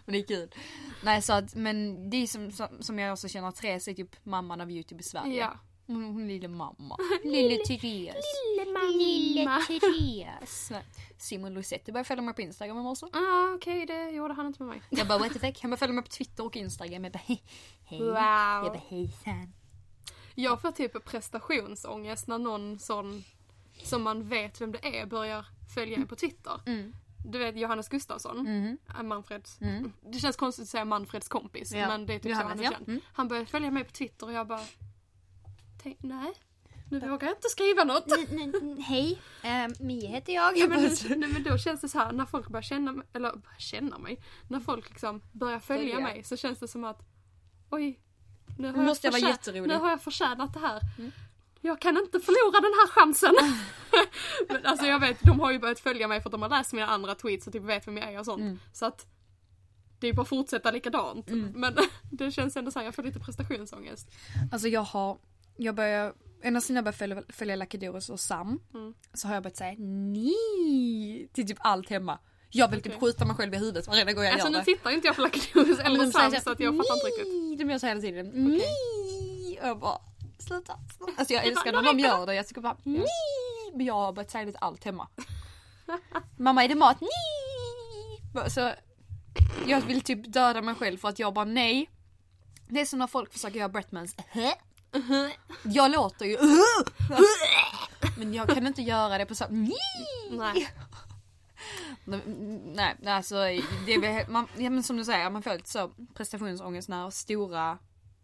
Men 0.04 0.12
det 0.12 0.18
är 0.18 0.26
kul. 0.26 0.54
Nej 1.02 1.22
så 1.22 1.32
att, 1.32 1.54
men 1.54 2.10
det 2.10 2.16
är 2.16 2.26
som, 2.26 2.52
som, 2.80 2.98
jag 2.98 3.12
också 3.12 3.28
känner, 3.28 3.50
Therese 3.50 3.88
är 3.88 3.94
typ 3.94 4.24
mamman 4.24 4.60
av 4.60 4.70
youtube 4.70 5.00
i 5.00 5.04
Sverige. 5.04 5.40
ja. 5.40 5.58
Hon, 5.92 6.04
hon 6.04 6.22
är 6.22 6.26
lille 6.28 6.48
mamma. 6.48 6.96
Lille 7.24 7.56
Therese. 7.56 8.14
Lille 8.56 8.72
mamma. 8.72 9.60
Therese. 9.66 10.70
Nej, 10.70 10.84
Simon 11.18 11.54
Lusetti 11.54 11.92
började 11.92 12.06
följa 12.06 12.22
mig 12.22 12.34
på 12.34 12.42
Instagram 12.42 12.78
i 12.78 12.82
morse. 12.82 13.06
Ah, 13.12 13.54
Okej, 13.54 13.86
det 13.86 14.10
gjorde 14.10 14.34
han 14.34 14.46
inte 14.46 14.62
med 14.62 14.68
mig. 14.68 14.82
Jag 14.90 15.08
bara 15.08 15.18
what 15.18 15.32
the 15.32 15.38
fuck. 15.46 15.60
Han 15.62 15.70
började 15.70 15.78
följa 15.78 15.94
mig 15.94 16.04
på 16.04 16.10
Twitter 16.10 16.44
och 16.44 16.56
Instagram. 16.56 17.04
Jag 17.04 17.12
bara 17.12 17.20
hej. 17.24 17.42
hej. 17.84 17.98
Wow. 18.00 18.14
Jag 18.64 18.72
bara 18.72 18.82
hejsan. 18.88 19.52
Jag 20.34 20.60
får 20.62 20.70
typ 20.72 21.04
prestationsångest 21.04 22.26
när 22.26 22.38
någon 22.38 22.78
sån 22.78 23.24
som 23.82 24.02
man 24.02 24.28
vet 24.28 24.60
vem 24.60 24.72
det 24.72 25.00
är 25.00 25.06
börjar 25.06 25.46
följa 25.74 25.96
en 25.96 26.06
på 26.06 26.16
Twitter. 26.16 26.60
Mm. 26.66 26.92
Du 27.26 27.38
vet 27.38 27.56
Johannes 27.56 27.88
Gustafsson, 27.88 28.42
Mhm. 28.42 28.78
äh, 28.96 29.02
Manfreds, 29.02 29.60
Mm. 29.60 29.92
det 30.10 30.18
känns 30.18 30.36
konstigt 30.36 30.62
att 30.62 30.68
säga 30.68 30.84
Manfreds 30.84 31.28
kompis 31.28 31.72
Ja. 31.72 31.88
men 31.88 32.06
det 32.06 32.14
är 32.14 32.18
typ 32.18 32.22
så 32.22 32.28
Johannes, 32.28 32.50
han 32.50 32.60
är 32.60 32.64
ja. 32.64 32.70
känd. 32.70 32.88
Mm. 32.88 33.00
Han 33.12 33.28
började 33.28 33.46
följa 33.46 33.70
mig 33.70 33.84
på 33.84 33.90
Twitter 33.90 34.26
och 34.26 34.32
jag 34.32 34.46
bara 34.46 34.60
nej, 35.98 36.32
nu 36.90 37.00
vågar 37.00 37.28
jag 37.28 37.36
inte 37.36 37.48
skriva 37.48 37.84
något. 37.84 38.04
Hej, 38.86 39.20
uh, 39.44 39.74
Mia 39.86 40.08
heter 40.08 40.32
jag. 40.32 40.56
Ja, 40.58 40.66
men, 40.68 40.82
nej, 41.16 41.28
men 41.32 41.42
då 41.42 41.58
känns 41.58 41.80
det 41.80 41.88
så 41.88 41.98
här 41.98 42.12
när 42.12 42.26
folk 42.26 42.48
börjar 42.48 42.62
känna 42.62 42.92
mig, 42.92 43.06
eller 43.12 43.30
börjar 43.30 43.58
känna 43.58 43.98
mig, 43.98 44.20
när 44.48 44.60
folk 44.60 44.88
liksom 44.90 45.22
börjar 45.32 45.58
följa 45.60 45.94
Följa. 45.94 46.00
mig 46.00 46.24
så 46.24 46.36
känns 46.36 46.58
det 46.58 46.68
som 46.68 46.84
att 46.84 47.02
oj, 47.70 48.00
nu 48.58 48.66
har, 48.70 48.76
Nu 48.76 48.84
måste 48.84 49.06
jag 49.06 49.12
vara 49.12 49.20
förtjä- 49.20 49.28
jätterolig. 49.28 49.68
nu 49.68 49.74
har 49.76 49.90
jag 49.90 50.02
förtjänat 50.02 50.54
det 50.54 50.60
här. 50.60 50.80
Mm. 50.98 51.12
Jag 51.60 51.80
kan 51.80 51.96
inte 51.96 52.20
förlora 52.20 52.60
den 52.60 52.72
här 52.72 52.88
chansen. 52.88 53.34
men 54.48 54.66
alltså 54.66 54.86
jag 54.86 55.00
vet, 55.00 55.22
de 55.22 55.40
har 55.40 55.52
ju 55.52 55.58
börjat 55.58 55.80
följa 55.80 56.08
mig 56.08 56.20
för 56.20 56.28
att 56.28 56.32
de 56.32 56.42
har 56.42 56.48
läst 56.48 56.72
mina 56.72 56.86
andra 56.86 57.14
tweets 57.14 57.46
och 57.46 57.52
typ 57.52 57.62
vet 57.62 57.86
vem 57.86 57.96
jag 57.96 58.12
är 58.12 58.18
och 58.18 58.24
sånt. 58.24 58.40
Mm. 58.40 58.58
Så 58.72 58.86
att 58.86 59.06
det 60.00 60.08
är 60.08 60.12
bara 60.12 60.22
att 60.22 60.28
fortsätta 60.28 60.70
likadant. 60.70 61.28
Men 61.54 61.76
det 62.10 62.30
känns 62.30 62.56
ändå 62.56 62.70
såhär, 62.70 62.86
jag 62.86 62.94
får 62.94 63.02
lite 63.02 63.20
prestationsångest. 63.20 64.10
Alltså 64.52 64.68
jag 64.68 64.80
har, 64.80 65.18
jag 65.62 65.74
börjar, 65.74 66.14
ända 66.42 66.60
sedan 66.60 66.76
jag 66.76 66.84
började 66.84 67.22
följa, 67.32 67.66
Doris 67.80 68.08
och 68.10 68.20
Sam 68.20 68.60
Mm. 68.74 68.94
så 69.14 69.28
har 69.28 69.34
jag 69.34 69.42
börjat 69.42 69.56
säga 69.56 69.74
ni 69.78 71.28
till 71.32 71.46
typ 71.48 71.58
allt 71.60 71.90
hemma. 71.90 72.18
Jag 72.50 72.68
vill 72.68 72.82
typ 72.82 72.92
Okej. 72.96 73.00
skjuta 73.08 73.24
mig 73.24 73.36
själv 73.36 73.54
i 73.54 73.56
huvudet 73.56 73.86
varenda 73.86 74.12
gång 74.12 74.24
jag 74.24 74.32
Alltså 74.32 74.46
gör 74.48 74.52
nu 74.52 74.58
det. 74.58 74.64
tittar 74.64 74.90
ju 74.90 74.96
inte 74.96 75.08
jag 75.08 75.16
på 75.16 75.22
Men 75.22 75.80
eller 75.80 76.10
Sam 76.10 76.30
så 76.40 76.50
att 76.50 76.60
jag 76.60 76.76
fattar 76.76 76.94
inte 76.94 77.06
riktigt. 77.06 77.58
De 77.58 77.70
gör 77.70 77.78
så 77.78 77.86
hela 77.86 78.00
tiden. 78.00 78.26
Ni. 78.26 78.62
Och 79.60 79.66
jag 79.68 79.78
bara 79.78 79.98
sluta. 80.38 80.78
Alltså 81.16 81.34
jag 81.34 81.46
älskar 81.46 81.72
när 81.72 81.82
nu 81.82 81.88
de 81.92 81.98
gör 81.98 82.26
det. 82.26 82.34
Jag 82.34 82.46
tycker 82.46 82.60
bara 82.60 82.76
ni. 82.82 83.04
Men 83.74 83.86
jag 83.86 83.94
har 83.94 84.12
börjat 84.12 84.30
säga 84.30 84.44
lite 84.44 84.58
allt 84.58 84.84
hemma. 84.84 85.08
Mamma 86.38 86.64
är 86.64 86.68
det 86.68 86.74
mat? 86.74 87.00
Ni. 87.00 88.50
Så 88.50 88.72
jag 89.66 89.80
vill 89.80 90.00
typ 90.00 90.32
döda 90.32 90.62
mig 90.62 90.74
själv 90.74 90.98
för 90.98 91.08
att 91.08 91.18
jag 91.18 91.34
bara 91.34 91.44
nej. 91.44 91.90
Det 92.68 92.80
är 92.80 92.84
som 92.84 92.98
när 92.98 93.06
folk 93.06 93.32
försöker 93.32 93.58
göra 93.58 93.68
Bretmans 93.68 94.16
Jag 95.62 95.90
låter 95.92 96.24
ju 96.26 96.38
Men 98.18 98.34
jag 98.34 98.48
kan 98.48 98.66
inte 98.66 98.82
göra 98.82 99.18
det 99.18 99.26
på 99.26 99.34
så 99.34 99.44
Nej. 100.30 100.68
Nej, 102.74 102.96
alltså 103.06 103.34
det 103.86 103.94
är, 103.94 104.00
väl- 104.00 104.30
man, 104.30 104.46
ja, 104.56 104.70
men 104.70 104.82
som 104.82 104.96
du 104.96 105.04
säger, 105.04 105.30
man 105.30 105.42
får 105.42 105.50
lite 105.54 105.70
så 105.70 105.90
prestationsångest 106.14 106.88
när 106.88 107.10
stora 107.10 107.78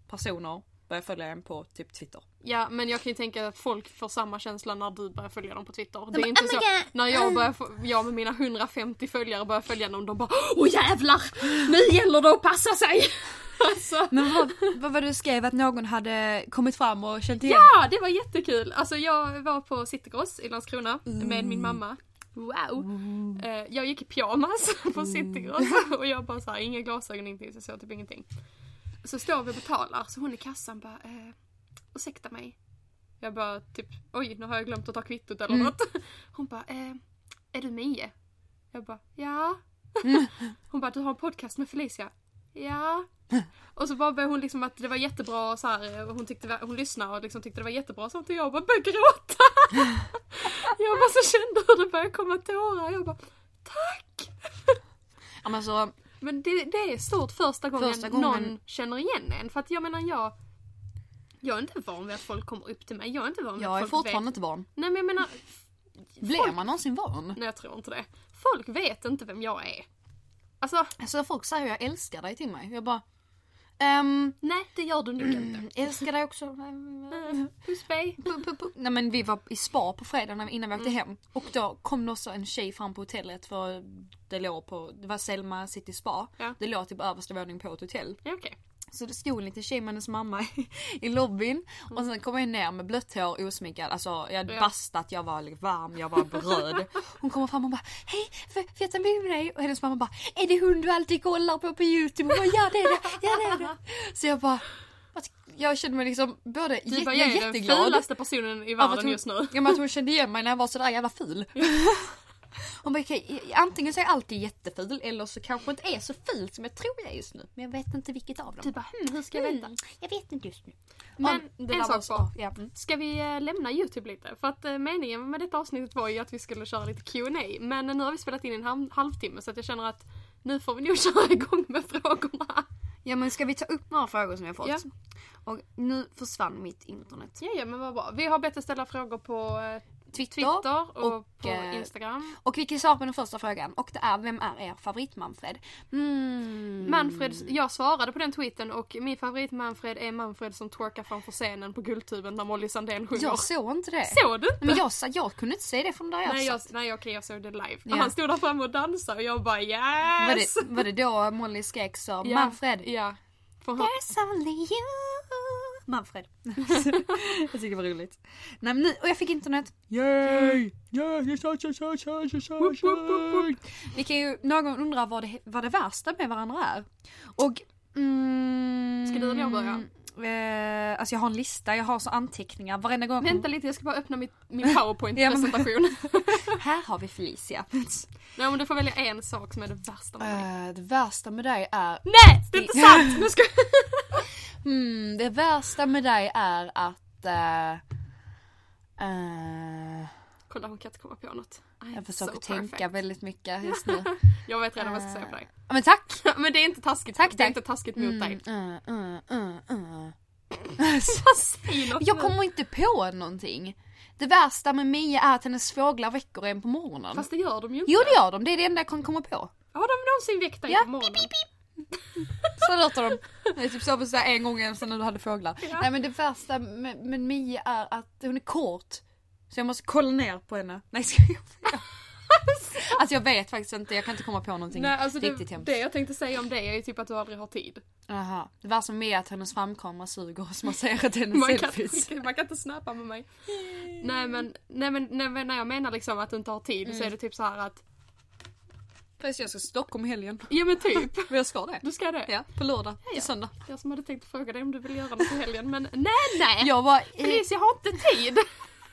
personer 0.08 0.62
börjar 0.88 1.02
följa 1.02 1.26
en 1.26 1.42
på 1.42 1.64
typ 1.64 1.92
Twitter. 1.92 2.20
Ja 2.42 2.68
men 2.70 2.88
jag 2.88 3.02
kan 3.02 3.10
ju 3.10 3.14
tänka 3.14 3.46
att 3.48 3.58
folk 3.58 3.98
får 3.98 4.08
samma 4.08 4.38
känsla 4.38 4.74
när 4.74 4.90
du 4.90 5.10
börjar 5.10 5.30
följa 5.30 5.54
dem 5.54 5.64
på 5.64 5.72
Twitter. 5.72 6.08
Det 6.12 6.20
är 6.20 6.26
inte 6.26 6.48
så 6.48 6.58
när 6.92 7.06
jag, 7.06 7.34
börjar, 7.34 7.52
få- 7.52 7.78
jag 7.84 8.04
med 8.04 8.14
mina 8.14 8.30
150 8.30 9.08
följare 9.08 9.44
börjar 9.44 9.60
följa 9.62 9.88
dem, 9.88 10.06
de 10.06 10.16
bara 10.18 10.28
Åh 10.56 10.68
jävlar! 10.72 11.22
Nu 11.70 11.96
gäller 11.96 12.20
det 12.20 12.30
att 12.30 12.42
passa 12.42 12.74
sig! 12.74 13.02
Alltså, 13.70 14.08
Men 14.10 14.34
vad, 14.34 14.52
vad 14.76 14.92
var 14.92 15.00
det 15.00 15.06
du 15.06 15.14
skrev 15.14 15.44
att 15.44 15.52
någon 15.52 15.84
hade 15.84 16.44
kommit 16.50 16.76
fram 16.76 17.04
och 17.04 17.22
känt 17.22 17.44
igen? 17.44 17.58
ja 17.60 17.88
det 17.90 17.98
var 18.00 18.08
jättekul! 18.08 18.72
Alltså 18.72 18.96
jag 18.96 19.42
var 19.42 19.60
på 19.60 19.86
Citygross 19.86 20.40
i 20.40 20.48
Landskrona 20.48 20.98
med 21.04 21.44
min 21.44 21.60
mamma. 21.60 21.96
Wow! 22.34 22.86
Eh, 23.44 23.64
jag 23.70 23.86
gick 23.86 24.02
i 24.02 24.04
pyjamas 24.04 24.76
på 24.94 25.06
Citygross 25.06 25.68
och 25.98 26.06
jag 26.06 26.24
bara 26.24 26.40
såhär, 26.40 26.58
inga 26.58 26.80
glasögon 26.80 27.26
ingenting 27.26 27.52
så 27.52 27.56
jag 27.56 27.62
såg 27.62 27.80
typ 27.80 27.90
ingenting. 27.90 28.24
Så 29.04 29.18
står 29.18 29.42
vi 29.42 29.50
och 29.50 29.54
betalar 29.54 30.04
så 30.08 30.20
hon 30.20 30.34
i 30.34 30.36
kassan 30.36 30.80
bara, 30.80 30.98
eh, 31.04 31.34
ursäkta 31.94 32.30
mig. 32.30 32.58
Jag 33.20 33.34
bara 33.34 33.60
typ, 33.60 33.86
oj 34.12 34.34
nu 34.38 34.46
har 34.46 34.56
jag 34.56 34.66
glömt 34.66 34.88
att 34.88 34.94
ta 34.94 35.02
kvittot 35.02 35.40
eller 35.40 35.56
något. 35.56 35.80
Hon 36.32 36.46
bara, 36.46 36.64
eh, 36.66 36.94
är 37.52 37.62
du 37.62 37.70
Mie? 37.70 38.10
Jag 38.72 38.84
bara, 38.84 38.98
ja. 39.14 39.56
Hon 40.70 40.80
bara, 40.80 40.90
du 40.90 41.00
har 41.00 41.10
en 41.10 41.16
podcast 41.16 41.58
med 41.58 41.68
Felicia? 41.68 42.10
Ja. 42.56 43.04
Och 43.74 43.88
så 43.88 43.96
bara 43.96 44.12
började 44.12 44.32
hon 44.32 44.40
liksom 44.40 44.62
att 44.62 44.76
det 44.76 44.88
var 44.88 44.96
jättebra 44.96 45.52
och 45.52 45.58
så 45.58 45.66
här, 45.68 46.08
och 46.08 46.14
hon, 46.14 46.26
tyckte, 46.26 46.58
hon 46.62 46.76
lyssnade 46.76 47.16
och 47.16 47.22
liksom 47.22 47.42
tyckte 47.42 47.60
det 47.60 47.64
var 47.64 47.70
jättebra 47.70 48.10
sånt 48.10 48.28
och 48.28 48.34
jag 48.34 48.52
bara 48.52 48.62
började 48.62 48.90
gråta. 48.90 49.44
jag 50.78 50.98
bara 50.98 51.10
så 51.22 51.30
kände 51.30 51.64
hur 51.68 51.84
det 51.84 51.90
började 51.90 52.10
komma 52.10 52.36
tårar. 52.38 52.90
Jag 52.90 53.04
bara, 53.04 53.16
tack! 53.64 54.30
Ja, 55.42 55.48
men 55.48 55.62
så, 55.62 55.90
Men 56.20 56.42
det, 56.42 56.64
det 56.64 56.92
är 56.92 56.98
stort 56.98 57.32
första 57.32 57.70
gången, 57.70 57.92
Första 57.92 58.08
gången- 58.08 58.42
någon 58.42 58.58
känner 58.66 58.98
igen 58.98 59.32
en. 59.40 59.50
För 59.50 59.60
att 59.60 59.70
jag 59.70 59.82
menar 59.82 60.00
jag, 60.00 60.32
jag 61.40 61.56
är 61.56 61.60
inte 61.60 61.80
van 61.80 62.06
vid 62.06 62.14
att 62.14 62.20
folk 62.20 62.46
kommer 62.46 62.70
upp 62.70 62.86
till 62.86 62.96
mig. 62.96 63.10
Jag 63.10 63.24
är 63.24 63.28
inte 63.28 63.42
van 63.42 63.54
vid 63.54 63.62
jag 63.62 63.76
att 63.76 63.82
är 63.82 63.86
folk 63.86 63.90
fortfarande 63.90 64.26
vet. 64.30 64.36
inte 64.36 64.40
van. 64.40 64.64
Nej 64.74 64.90
men 64.90 64.96
jag 64.96 65.06
menar, 65.06 65.26
Blir 66.20 66.52
man 66.52 66.66
någonsin 66.66 66.94
van? 66.94 67.34
nej 67.36 67.46
jag 67.46 67.56
tror 67.56 67.76
inte 67.76 67.90
det. 67.90 68.04
Folk 68.42 68.68
vet 68.68 69.04
inte 69.04 69.24
vem 69.24 69.42
jag 69.42 69.68
är. 69.68 69.84
Alltså, 70.58 70.86
Alltså 70.98 71.24
folk 71.24 71.44
säger 71.44 71.66
jag 71.66 71.82
älskar 71.82 72.22
dig 72.22 72.36
till 72.36 72.48
mig. 72.50 72.68
Jag 72.72 72.84
bara, 72.84 73.02
ehm, 73.78 74.32
nej 74.40 74.64
det 74.76 74.82
gör 74.82 75.02
du 75.02 75.12
nog 75.12 75.28
inte. 75.32 75.80
älskar 75.82 76.12
dig 76.12 76.24
också. 76.24 76.44
Mm, 76.46 77.48
Puss 77.66 77.84
pu- 77.84 78.72
Nej 78.76 78.92
men 78.92 79.10
vi 79.10 79.22
var 79.22 79.38
i 79.50 79.56
spa 79.56 79.92
på 79.92 80.04
fredagen 80.04 80.48
innan 80.48 80.70
vi 80.70 80.76
åkte 80.76 80.90
hem. 80.90 81.16
Och 81.32 81.44
då 81.52 81.78
kom 81.82 82.06
det 82.06 82.12
också 82.12 82.30
en 82.30 82.46
tjej 82.46 82.72
fram 82.72 82.94
på 82.94 83.00
hotellet 83.00 83.46
för 83.46 83.84
det 84.28 84.38
låg 84.40 84.66
på, 84.66 84.90
det 84.94 85.06
var 85.06 85.18
Selma 85.18 85.66
City 85.66 85.92
Spa. 85.92 86.28
Ja. 86.36 86.54
Det 86.58 86.66
låg 86.66 86.88
typ 86.88 87.00
översta 87.00 87.34
våningen 87.34 87.58
på 87.58 87.74
ett 87.74 87.80
hotell. 87.80 88.16
Ja, 88.22 88.34
okej. 88.34 88.56
Så 88.92 89.06
det 89.06 89.14
stod 89.14 89.38
en 89.38 89.44
liten 89.44 89.62
tjej 89.62 89.80
med 89.80 89.88
hennes 89.88 90.08
mamma 90.08 90.46
i, 91.00 91.08
lobbyn. 91.08 91.64
Och 91.90 92.04
sen 92.04 92.20
kom 92.20 92.38
jag 92.38 92.48
ner 92.48 92.70
med 92.72 92.86
blött 92.86 93.14
hår, 93.14 93.46
osminkad. 93.46 93.90
Alltså 93.92 94.26
jag 94.30 94.36
hade 94.36 94.54
Ja. 94.54 94.60
bastat, 94.60 95.12
jag 95.12 95.22
var 95.22 95.42
liksom 95.42 95.58
varm, 95.68 95.98
jag 95.98 96.08
var 96.08 96.24
röd. 96.24 96.86
Hon 97.20 97.30
kommer 97.30 97.46
fram 97.46 97.64
och 97.64 97.70
bara 97.70 97.80
Hej, 98.06 98.28
får 98.54 98.62
jag 98.78 98.90
ta 98.90 98.98
bild 98.98 99.22
med 99.22 99.30
dig? 99.30 99.52
Och 99.56 99.62
hennes 99.62 99.82
mamma 99.82 99.96
bara 99.96 100.10
Är 100.34 100.46
det 100.46 100.60
hon 100.60 100.80
du 100.80 100.90
alltid 100.90 101.22
kollar 101.22 101.58
på 101.58 101.74
på 101.74 101.82
youtube? 101.82 102.30
Och 102.34 102.38
bara, 102.38 102.46
ja 102.46 102.68
det 102.72 102.78
är 102.78 102.90
det, 102.94 103.08
ja 103.22 103.30
det 103.58 103.64
är 103.64 103.68
det. 103.68 103.76
Så 104.16 104.26
jag 104.26 104.38
bara 104.38 104.58
jag 105.58 105.78
kände 105.78 105.96
mig 105.96 106.06
liksom 106.06 106.36
både 106.44 106.80
Du 106.84 107.04
bara, 107.04 107.14
jag 107.14 107.28
är 107.36 107.52
den 107.52 107.76
fulaste 107.76 108.14
personen 108.14 108.62
i 108.68 108.74
världen 108.74 108.98
hon, 108.98 109.08
just 109.10 109.26
nu. 109.26 109.46
Ja 109.52 109.60
men 109.60 109.66
att 109.72 109.78
hon 109.78 109.88
kände 109.88 110.12
igen 110.12 110.32
mig 110.32 110.42
när 110.42 110.50
jag 110.50 110.56
var 110.56 110.66
sådär 110.66 110.90
jävla 110.90 111.08
ful. 111.08 111.44
Hon 112.82 112.92
bara 112.92 113.00
okej, 113.00 113.42
antingen 113.54 113.94
så 113.94 114.00
är 114.00 114.04
jag 114.04 114.12
alltid 114.12 114.38
jätteful 114.42 115.00
eller 115.02 115.26
så 115.26 115.40
kanske 115.40 115.70
inte 115.70 115.82
är 115.88 116.00
så 116.00 116.14
ful 116.14 116.50
som 116.50 116.64
jag 116.64 116.74
tror 116.74 116.94
jag 117.04 117.12
är 117.12 117.16
just 117.16 117.34
nu. 117.34 117.46
Men 117.54 117.64
jag 117.64 117.72
vet 117.72 117.94
inte 117.94 118.12
vilket 118.12 118.40
av 118.40 118.46
dem. 118.54 118.60
Du 118.62 118.72
bara, 118.72 118.86
hm, 119.00 119.14
hur 119.14 119.22
ska 119.22 119.38
jag 119.38 119.52
veta? 119.52 119.70
jag 120.00 120.08
vet 120.10 120.32
inte 120.32 120.48
just 120.48 120.66
nu. 120.66 120.72
Men 121.16 121.40
det 121.56 121.74
en 121.74 121.84
sak 121.84 122.04
så- 122.04 122.14
bara. 122.14 122.30
Ja. 122.36 122.50
mm. 122.58 122.70
Ska 122.74 122.96
vi 122.96 123.18
eh, 123.18 123.40
lämna 123.40 123.72
Youtube 123.72 124.08
lite? 124.08 124.36
För 124.40 124.48
att 124.48 124.64
eh, 124.64 124.78
meningen 124.78 125.30
med 125.30 125.40
detta 125.40 125.58
avsnittet 125.58 125.94
var 125.94 126.08
ju 126.08 126.18
att 126.18 126.32
vi 126.32 126.38
skulle 126.38 126.66
köra 126.66 126.84
lite 126.84 127.02
Q&A 127.02 127.56
Men 127.60 127.86
nu 127.86 128.04
har 128.04 128.12
vi 128.12 128.18
spelat 128.18 128.44
in 128.44 128.52
en 128.52 128.64
halv, 128.64 128.88
halvtimme 128.92 129.42
så 129.42 129.50
att 129.50 129.56
jag 129.56 129.66
känner 129.66 129.84
att 129.84 130.04
nu 130.42 130.60
får 130.60 130.74
vi 130.74 130.82
nog 130.82 130.98
köra 130.98 131.32
igång 131.32 131.64
med 131.68 131.84
frågorna. 131.84 132.64
ja 133.04 133.16
men 133.16 133.30
ska 133.30 133.44
vi 133.44 133.54
ta 133.54 133.64
upp 133.64 133.90
några 133.90 134.06
frågor 134.06 134.36
som 134.36 134.42
vi 134.42 134.46
har 134.46 134.54
fått? 134.54 134.68
Ja. 134.68 134.78
Och 135.46 135.60
nu 135.74 136.08
försvann 136.16 136.62
mitt 136.62 136.84
internet. 136.84 137.38
Ja, 137.40 137.48
ja 137.56 137.64
men 137.64 137.80
vad 137.80 137.94
bra. 137.94 138.10
Vi 138.14 138.26
har 138.26 138.38
bett 138.38 138.56
att 138.56 138.64
ställa 138.64 138.86
frågor 138.86 139.18
på 139.18 139.60
eh, 139.60 139.82
Twitter. 140.16 140.34
Twitter 140.34 140.98
och, 140.98 141.16
och, 141.16 141.38
på 141.38 141.48
eh, 141.48 141.76
Instagram. 141.76 142.36
Och 142.42 142.58
vi 142.58 142.66
kan 142.66 142.80
svara 142.80 142.96
på 142.96 143.04
den 143.04 143.14
första 143.14 143.38
frågan 143.38 143.72
och 143.72 143.90
det 143.92 143.98
är 144.02 144.18
vem 144.18 144.40
är 144.40 144.60
er 144.60 144.74
favorit-Manfred? 144.74 145.58
Mm. 145.92 146.90
Manfred, 146.90 147.34
jag 147.48 147.70
svarade 147.70 148.12
på 148.12 148.18
den 148.18 148.32
tweeten 148.32 148.70
och 148.72 148.96
min 149.00 149.16
favorit 149.16 149.50
Manfred 149.50 149.98
är 149.98 150.12
Manfred 150.12 150.54
som 150.54 150.68
twerkar 150.68 151.02
framför 151.02 151.32
scenen 151.32 151.74
på 151.74 151.80
Guldtuben 151.80 152.34
när 152.34 152.44
Molly 152.44 152.68
Sandén 152.68 153.06
sjunger. 153.06 153.22
Jag 153.22 153.38
såg 153.38 153.70
inte 153.70 153.90
det. 153.90 154.06
Såg 154.22 154.40
du 154.40 154.48
inte? 154.52 154.66
Men 154.66 154.76
jag, 154.76 154.90
jag 155.12 155.34
kunde 155.34 155.54
inte 155.54 155.66
se 155.66 155.82
det 155.82 155.92
från 155.92 156.10
där 156.10 156.20
jag 156.20 156.34
Nej, 156.34 156.46
jag, 156.46 156.60
satt. 156.60 156.72
nej 156.72 156.92
okej 156.92 157.12
jag 157.12 157.24
såg 157.24 157.42
det 157.42 157.50
live. 157.50 157.78
Ja. 157.82 157.96
Han 157.96 158.10
stod 158.10 158.28
där 158.28 158.36
framme 158.36 158.64
och 158.64 158.70
dansade 158.70 159.18
och 159.18 159.24
jag 159.24 159.42
bara 159.42 159.62
yes! 159.62 160.56
Var 160.56 160.62
det, 160.62 160.74
var 160.74 160.84
det 160.84 160.92
då 160.92 161.30
Molly 161.30 161.62
skrek 161.62 161.96
så? 161.96 162.22
Ja, 162.24 162.34
Manfred. 162.34 162.82
Ja. 162.84 163.02
Han, 163.02 163.16
There's 163.72 164.32
only 164.32 164.50
you. 164.50 164.66
Manfred. 165.86 166.26
jag 166.42 167.50
tycker 167.52 167.70
det 167.70 167.76
var 167.76 167.84
roligt. 167.84 168.18
Nej, 168.60 168.74
men 168.74 168.82
nu, 168.82 168.88
och 169.02 169.08
jag 169.08 169.16
fick 169.16 169.30
internet. 169.30 169.72
Yay! 169.88 170.70
Yay! 170.90 171.24
Vi 173.96 174.04
kan 174.04 174.16
ju, 174.16 174.38
någon 174.42 174.80
undrar 174.80 175.06
vad 175.06 175.22
det, 175.22 175.38
vad 175.44 175.64
det 175.64 175.68
värsta 175.68 176.14
med 176.18 176.28
varandra 176.28 176.64
är. 176.64 176.84
Och... 177.36 177.62
Mm, 177.96 179.06
Ska 179.06 179.18
du 179.18 179.30
eller 179.30 179.40
jag 179.40 179.52
börja? 179.52 179.82
Eh, 180.24 181.00
alltså 181.00 181.14
jag 181.14 181.20
har 181.20 181.26
en 181.26 181.32
lista, 181.36 181.76
jag 181.76 181.84
har 181.84 181.98
så 181.98 182.10
anteckningar 182.10 182.78
varenda 182.78 183.06
gång. 183.06 183.24
vänta 183.24 183.48
lite 183.48 183.66
jag 183.66 183.74
ska 183.74 183.84
bara 183.84 183.94
öppna 183.96 184.16
mitt, 184.16 184.32
min 184.48 184.74
powerpoint-presentation. 184.74 185.96
Här 186.60 186.82
har 186.86 186.98
vi 186.98 187.08
Felicia. 187.08 187.64
nej 187.70 187.84
men 188.50 188.58
du 188.58 188.66
får 188.66 188.74
välja 188.74 188.92
en 188.92 189.22
sak 189.22 189.54
som 189.54 189.62
är 189.62 189.68
det 189.68 189.74
värsta 189.74 190.18
med 190.18 190.28
mig. 190.42 190.68
Eh, 190.68 190.74
det 190.74 190.82
värsta 190.82 191.30
med 191.30 191.44
dig 191.44 191.68
är... 191.72 191.98
Nej! 192.04 192.42
Det 192.52 192.58
är 192.58 192.62
inte 192.62 192.78
sant! 192.78 193.18
Nu 193.20 193.28
ska 193.28 193.42
Mm, 194.64 195.16
det 195.18 195.30
värsta 195.30 195.86
med 195.86 196.04
dig 196.04 196.30
är 196.34 196.70
att... 196.74 197.24
eh, 197.24 197.72
eh, 199.08 200.06
Kolla 200.48 200.68
hon 200.68 200.78
kan 200.78 200.88
inte 200.88 200.98
komma 200.98 201.16
på 201.16 201.26
något. 201.34 201.62
Am 201.78 201.94
jag 201.94 202.06
försöker 202.06 202.32
so 202.34 202.40
tänka 202.40 202.76
perfect. 202.76 202.94
väldigt 202.94 203.22
mycket 203.22 203.64
just 203.64 203.86
nu. 203.86 204.04
Jag 204.48 204.60
vet 204.60 204.76
redan 204.76 204.92
vad 204.92 205.02
jag 205.02 205.10
ska 205.10 205.18
säga 205.18 205.30
för 205.30 205.36
dig. 205.36 205.48
Ja, 205.68 205.74
men 205.74 205.82
tack! 205.82 206.12
Men 206.36 206.52
det 206.52 206.58
är 206.58 206.64
inte 206.64 206.80
taskigt, 206.80 207.16
Tack, 207.16 207.30
det 207.30 207.34
är 207.34 207.38
tack. 207.38 207.48
inte 207.48 207.60
taskigt 207.62 207.96
mot 207.96 208.20
dig. 208.20 208.40
Mm, 208.46 208.78
mm. 209.30 210.12
Säg 211.36 211.88
något 211.92 212.06
Jag 212.06 212.18
kommer 212.20 212.42
inte 212.42 212.64
på 212.64 213.10
någonting. 213.14 213.76
Det 214.18 214.26
värsta 214.26 214.72
med 214.72 214.86
Mia 214.86 215.20
är 215.20 215.34
att 215.34 215.44
hennes 215.44 215.72
fåglar 215.72 216.10
väcker 216.10 216.46
en 216.46 216.62
på 216.62 216.68
morgonen. 216.68 217.16
Fast 217.16 217.30
det 217.30 217.36
gör 217.36 217.60
de 217.60 217.74
ju 217.74 217.80
inte. 217.80 217.92
Jo 217.92 218.00
det 218.04 218.14
gör 218.14 218.32
de, 218.32 218.44
det 218.44 218.50
är 218.50 218.56
det 218.56 218.64
enda 218.64 218.80
jag 218.80 218.88
kan 218.88 219.02
komma 219.02 219.20
på. 219.20 219.36
Har 219.72 219.88
de 219.88 220.10
någonsin 220.10 220.50
väckt 220.50 220.62
dig 220.62 220.72
Ja, 220.72 220.80
på 220.84 220.90
morgonen? 220.90 221.16
Så 222.68 222.76
låter 222.76 223.02
de. 223.02 223.18
Det 223.56 223.64
är 223.64 223.68
typ 223.68 223.82
så 223.82 223.96
på 223.98 224.06
så 224.06 224.16
en 224.16 224.42
gång 224.44 224.74
sen 224.76 224.88
när 224.88 224.98
du 224.98 225.04
hade 225.04 225.18
fåglar. 225.18 225.58
Ja. 225.70 225.80
Nej 225.80 225.90
men 225.90 226.02
det 226.02 226.08
värsta 226.08 226.58
med, 226.58 226.96
med 227.06 227.20
Mia 227.20 227.60
är 227.60 227.86
att 227.90 228.14
hon 228.20 228.36
är 228.36 228.40
kort. 228.40 228.94
Så 229.48 229.60
jag 229.60 229.66
måste 229.66 229.82
kolla 229.82 230.10
ner 230.10 230.38
på 230.38 230.56
henne. 230.56 230.80
Nej 230.90 231.04
ska 231.04 231.22
jag 231.22 231.80
Alltså 233.00 233.14
jag 233.14 233.20
vet 233.20 233.50
faktiskt 233.50 233.72
inte, 233.72 233.94
jag 233.94 234.04
kan 234.04 234.12
inte 234.14 234.22
komma 234.22 234.40
på 234.40 234.50
någonting 234.50 234.82
Nej, 234.82 234.98
alltså 234.98 235.18
riktigt 235.18 235.48
det, 235.48 235.54
hemskt. 235.54 235.66
det 235.66 235.78
jag 235.78 235.92
tänkte 235.92 236.14
säga 236.14 236.40
om 236.40 236.48
det 236.48 236.68
är 236.68 236.74
ju 236.74 236.82
typ 236.82 236.98
att 236.98 237.08
du 237.08 237.14
aldrig 237.16 237.38
har 237.38 237.46
tid. 237.46 237.80
Aha. 238.08 238.50
Det 238.60 238.68
värsta 238.68 238.92
med 238.92 239.18
att 239.18 239.28
hennes 239.28 239.54
framkamera 239.54 240.06
suger 240.06 240.42
och 240.50 240.56
smasserat 240.56 241.14
hennes 241.16 241.38
Man 241.38 241.48
kan, 241.58 241.72
selfies. 241.72 242.10
man 242.24 242.34
kan 242.34 242.44
inte 242.44 242.56
snappa 242.56 242.94
med 242.94 243.06
mig. 243.06 243.24
Nej 244.04 244.28
men, 244.28 244.54
nej, 244.68 244.90
men, 244.90 245.08
nej, 245.10 245.28
men 245.28 245.46
när 245.46 245.56
jag 245.56 245.66
menar 245.66 245.90
liksom 245.90 246.18
att 246.18 246.30
du 246.30 246.36
inte 246.36 246.50
har 246.50 246.60
tid 246.60 246.86
Mm. 246.88 246.98
så 246.98 247.04
är 247.04 247.10
det 247.10 247.16
typ 247.16 247.34
så 247.34 247.42
här 247.42 247.58
att, 247.58 247.82
Förresten 249.18 249.44
jag 249.44 249.50
ska 249.50 249.58
till 249.58 249.68
Stockholm 249.68 250.04
i 250.06 250.08
helgen. 250.08 250.38
ja 250.50 250.64
men 250.64 250.76
typ. 250.80 251.16
Men 251.28 251.36
jag 251.36 251.46
ska 251.46 251.66
det. 251.66 251.78
Du 251.82 251.92
ska 251.92 252.12
det? 252.12 252.24
Ja, 252.28 252.44
på 252.58 252.64
lördag 252.64 252.96
ja. 253.04 253.10
till 253.12 253.22
söndag. 253.22 253.48
Jag 253.68 253.80
som 253.80 253.90
hade 253.90 254.02
tänkt 254.02 254.24
fråga 254.30 254.52
dig 254.52 254.62
om 254.62 254.72
du 254.72 254.78
vill 254.78 254.96
göra 254.96 255.08
något 255.08 255.32
i 255.32 255.36
helgen 255.36 255.70
men 255.70 255.82
nej 255.92 256.04
nej! 256.38 256.62
Jag 256.66 256.86
eh, 256.88 257.00
Felicia 257.16 257.44
jag 257.54 257.58
har 257.58 257.72
inte 257.76 257.90
tid! 258.08 258.38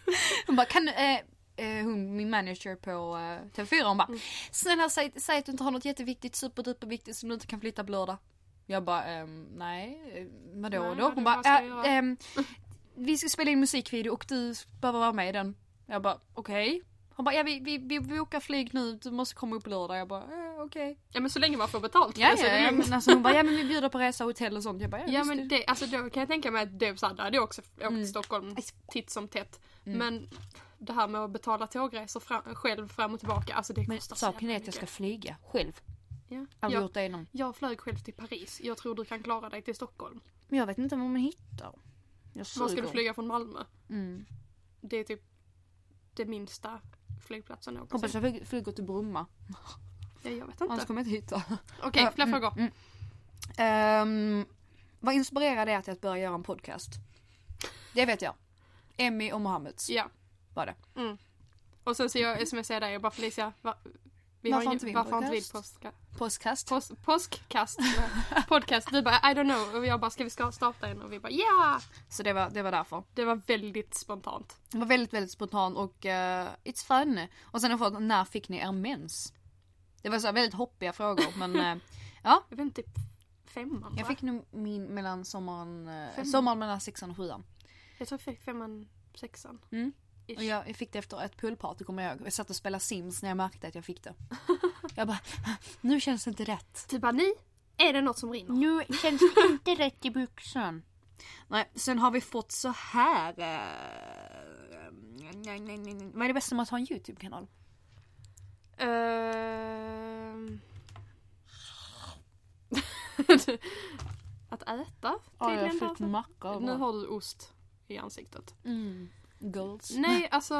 hon 0.47 0.55
bara 0.55 0.65
kan 0.65 0.87
eh, 0.87 1.13
eh, 1.55 1.83
hon, 1.83 2.15
min 2.15 2.29
manager 2.29 2.75
på 2.75 2.91
eh, 2.91 3.61
TV4 3.61 3.83
hon 3.83 3.97
bara 3.97 4.07
Mm. 4.07 4.19
Snälla 4.51 4.89
säg, 4.89 5.11
säg 5.15 5.39
att 5.39 5.45
du 5.45 5.51
inte 5.51 5.63
har 5.63 5.71
något 5.71 5.85
jätteviktigt, 5.85 6.35
superduper 6.35 6.87
viktigt 6.87 7.15
som 7.15 7.29
du 7.29 7.35
inte 7.35 7.47
kan 7.47 7.59
flytta 7.59 7.83
på 7.83 7.91
lördag. 7.91 8.17
Jag 8.65 8.83
bara 8.83 9.03
ehm, 9.03 9.47
nej, 9.55 10.01
eh, 10.15 10.25
vadå 10.61 10.83
Nej, 10.83 10.95
då? 10.97 11.11
Hon 11.15 11.23
bara 11.23 11.59
äh, 11.59 11.67
göra?" 11.67 11.85
ehm, 11.85 12.17
vi 12.95 13.17
ska 13.17 13.29
spela 13.29 13.51
in 13.51 13.59
musikvideo 13.59 14.13
och 14.13 14.25
du 14.29 14.53
behöver 14.81 14.99
vara 14.99 15.13
med 15.13 15.29
i 15.29 15.31
den. 15.31 15.55
Jag 15.85 16.01
bara 16.01 16.17
okej. 16.33 16.81
Hon 17.15 17.25
bara 17.25 17.35
ja 17.35 17.43
vi, 17.43 17.59
vi, 17.59 17.77
vi 17.77 17.99
bokar 17.99 18.39
flyg 18.39 18.73
nu, 18.73 18.99
du 19.03 19.11
måste 19.11 19.35
komma 19.35 19.55
upp 19.55 19.63
på 19.63 19.69
lördag. 19.69 19.97
Jag 19.97 20.07
bara 20.07 20.21
eh, 20.23 20.61
okej. 20.65 20.99
Ja 21.11 21.21
men 21.21 21.29
så 21.29 21.39
länge 21.39 21.57
man 21.57 21.67
får 21.67 21.79
betalt 21.79 22.15
för 22.15 22.21
Ja, 22.21 22.31
det 22.31 22.37
så 22.37 22.43
ja, 22.45 22.49
är 22.49 22.57
det 22.59 22.63
ja, 22.65 22.71
men 22.71 22.93
alltså 22.93 23.11
hon 23.13 23.23
bara 23.23 23.33
ja 23.33 23.43
men 23.43 23.55
vi 23.55 23.63
bjuder 23.63 23.89
på 23.89 23.99
resa 23.99 24.23
hotell 24.23 24.57
och 24.57 24.63
sånt. 24.63 24.81
Jag 24.81 24.89
bara 24.91 25.01
ja, 25.01 25.07
Ja 25.07 25.23
men 25.23 25.47
det, 25.47 25.65
alltså 25.65 25.85
då 25.85 25.97
kan 26.09 26.19
jag 26.21 26.27
tänka 26.29 26.51
mig 26.51 26.63
att 26.63 26.79
det 26.79 26.99
så 26.99 27.05
här, 27.07 27.13
där 27.13 27.23
hade 27.23 27.37
jag 27.37 27.43
också 27.43 27.61
åkt 27.61 27.81
Mm. 27.81 27.95
till 27.95 28.09
Stockholm 28.09 28.55
titt 28.91 29.09
som 29.09 29.27
tätt. 29.27 29.59
Men 29.83 30.29
det 30.79 30.93
här 30.93 31.07
med 31.07 31.21
att 31.21 31.31
betala 31.31 31.67
tågresor 31.67 32.19
fram, 32.19 32.55
själv 32.55 32.87
fram 32.87 33.13
och 33.13 33.19
tillbaka, 33.19 33.53
alltså 33.53 33.73
det 33.73 33.87
Men 33.87 33.97
kostar 33.97 34.15
så 34.15 34.19
saken 34.25 34.49
är 34.49 34.57
att 34.57 34.65
jag 34.65 34.73
ska 34.73 34.81
mycket. 34.81 34.95
flyga 34.95 35.35
själv. 35.47 35.81
Ja. 36.29 36.45
Aldrig 36.59 36.77
Jag, 36.77 36.83
gjort 36.83 36.93
det 36.93 37.05
innan. 37.05 37.27
jag 37.31 37.55
flög 37.55 37.79
själv 37.79 37.97
till 37.97 38.13
Paris, 38.13 38.61
jag 38.63 38.77
tror 38.77 38.95
du 38.95 39.05
kan 39.05 39.23
klara 39.23 39.49
dig 39.49 39.61
till 39.61 39.75
Stockholm. 39.75 40.19
Men 40.47 40.59
jag 40.59 40.65
vet 40.65 40.77
inte 40.77 40.95
vad 40.95 41.05
man 41.05 41.15
hittar. 41.21 41.73
Jag 42.33 42.39
Var 42.39 42.43
ska 42.43 42.67
suger. 42.69 42.81
du 42.81 42.87
flyga 42.87 43.13
från 43.13 43.27
Malmö? 43.27 43.59
Mm. 43.89 44.25
Det 44.81 44.97
är 44.97 45.03
typ 45.03 45.21
det 46.13 46.25
minsta 46.25 46.79
flygplatsen 47.27 47.77
Hoppas 47.77 47.91
någonsin. 48.01 48.21
jag 48.23 48.31
flyg- 48.33 48.45
flyger 48.45 48.71
till 48.71 48.83
Bromma. 48.83 49.25
Ja, 50.23 50.29
jag 50.29 50.45
vet 50.47 50.61
Annars 50.61 50.73
inte. 50.73 50.85
kommer 50.85 51.01
jag 51.01 51.07
inte 51.07 51.15
hitta. 51.25 51.43
Okej, 51.83 52.03
Ja, 52.03 52.11
fler 52.11 52.25
mm, 52.25 52.41
frågor. 52.41 52.57
mm. 52.59 52.71
Ehm, 53.57 54.45
vad 54.99 55.15
inspirerade 55.15 55.71
det 55.71 55.81
till 55.81 55.93
att 55.93 56.01
börja 56.01 56.23
göra 56.23 56.35
en 56.35 56.43
podcast? 56.43 56.89
Det 57.93 58.05
vet 58.05 58.21
jag. 58.21 58.33
Emmy 58.97 59.31
och 59.31 59.41
Mohammeds 59.41 59.89
Ja. 59.89 60.09
var 60.53 60.65
det. 60.65 60.75
Mm. 60.95 61.17
Och 61.83 61.97
sen 61.97 62.09
så 62.09 62.17
jag 62.19 62.47
smsar 62.47 62.73
jag 62.75 62.81
dig 62.83 62.95
och 62.95 63.01
bara 63.01 63.11
Felicia, 63.11 63.53
va, 63.61 63.75
vi 64.41 64.51
Varför 64.51 64.65
har, 64.65 64.73
inte 64.73 64.85
vi 64.85 64.91
en 64.91 64.95
varför 64.97 65.17
inte 65.17 65.29
vi 65.31 65.41
podcast? 65.41 65.79
postka- 65.81 65.91
Podcast. 66.17 66.69
pos, 66.69 66.91
påskkast? 67.05 67.79
podcast. 68.47 68.87
Du 68.91 69.01
bara 69.01 69.15
I 69.15 69.33
don't 69.35 69.55
know 69.55 69.75
och 69.79 69.85
jag 69.85 69.99
bara 69.99 70.11
ska 70.11 70.23
vi 70.23 70.29
ska 70.29 70.51
starta 70.51 70.87
en 70.87 71.01
och 71.01 71.13
vi 71.13 71.19
bara 71.19 71.31
ja! 71.31 71.79
Så 72.09 72.23
det 72.23 72.33
var, 72.33 72.49
det 72.49 72.61
var 72.61 72.71
därför. 72.71 73.03
Det 73.13 73.25
var 73.25 73.35
väldigt 73.47 73.93
spontant. 73.93 74.57
Det 74.69 74.77
var 74.77 74.85
väldigt, 74.85 75.13
väldigt 75.13 75.31
spontant 75.31 75.77
och 75.77 76.05
uh, 76.05 76.11
it's 76.63 76.85
fun. 76.87 77.19
Och 77.43 77.61
sen 77.61 77.71
har 77.71 77.79
jag 77.79 77.93
fått, 77.93 78.01
när 78.01 78.25
fick 78.25 78.49
ni 78.49 78.57
er 78.57 78.71
mens? 78.71 79.33
Det 80.01 80.09
var 80.09 80.19
så 80.19 80.31
väldigt 80.31 80.53
hoppiga 80.53 80.93
frågor 80.93 81.25
men 81.37 81.55
eh, 81.59 81.77
ja. 82.23 82.43
Jag 82.49 82.57
vet 82.57 82.63
inte, 82.63 82.81
typ 82.81 82.91
femman 83.45 83.93
Jag 83.97 84.03
va? 84.03 84.09
fick 84.09 84.21
nog 84.21 84.45
min 84.51 84.83
mellan 84.85 85.25
sommaren, 85.25 85.87
uh, 85.87 86.09
Fem. 86.15 86.25
sommaren 86.25 86.59
mellan 86.59 86.81
sexan 86.81 87.09
och 87.11 87.17
sjuan. 87.17 87.43
Jag 88.03 88.07
tror 88.07 88.19
jag 88.25 88.35
fick 88.35 88.45
femman, 88.45 88.87
sexan. 89.15 89.59
Mm. 89.71 89.93
Ish. 90.27 90.37
Och 90.37 90.43
jag, 90.43 90.75
fick 90.75 90.91
det 90.91 90.99
efter 90.99 91.23
ett 91.23 91.37
poolparty 91.37 91.83
kommer 91.83 92.03
jag 92.03 92.15
ihåg. 92.17 92.25
Jag 92.25 92.33
satt 92.33 92.49
och 92.49 92.55
spelade 92.55 92.83
Sims 92.83 93.21
när 93.21 93.29
jag 93.29 93.37
märkte 93.37 93.67
att 93.67 93.75
jag 93.75 93.85
fick 93.85 94.03
det. 94.03 94.13
jag 94.95 95.07
bara, 95.07 95.19
nu 95.81 95.99
känns 95.99 96.23
det 96.23 96.29
inte 96.29 96.43
rätt. 96.43 96.87
Typ 96.87 97.01
bara 97.01 97.11
ni, 97.11 97.33
är 97.77 97.93
det 97.93 98.01
något 98.01 98.17
som 98.17 98.33
rinner? 98.33 98.53
Nu 98.53 98.83
känns 99.01 99.21
det 99.35 99.41
inte 99.49 99.75
rätt 99.75 100.05
i 100.05 100.11
byxan. 100.11 100.83
Nej, 101.47 101.69
sen 101.75 101.99
har 101.99 102.11
vi 102.11 102.21
fått 102.21 102.51
så 102.51 102.69
här. 102.69 103.33
nej, 105.17 105.59
nej, 105.59 105.59
nej, 105.59 105.93
nej. 105.93 106.11
Vad 106.13 106.23
är 106.23 106.27
det 106.27 106.33
bästa 106.33 106.55
med 106.55 106.63
att 106.63 106.69
ha 106.69 106.77
en 106.77 106.91
YouTube-kanal? 106.91 107.47
Ehm. 108.77 110.59
att 114.49 114.61
äta 114.61 115.15
Ja, 115.39 115.53
jag 115.53 115.71
tydligen. 115.71 115.95
fick 115.95 115.99
macka. 115.99 116.59
nu 116.59 116.71
har 116.71 116.93
du 116.93 117.07
ost 117.07 117.53
i 117.87 117.97
ansiktet. 117.97 118.55
Mm. 118.65 119.09
Goals. 119.39 119.91
Nej, 119.97 120.27
alltså 120.31 120.55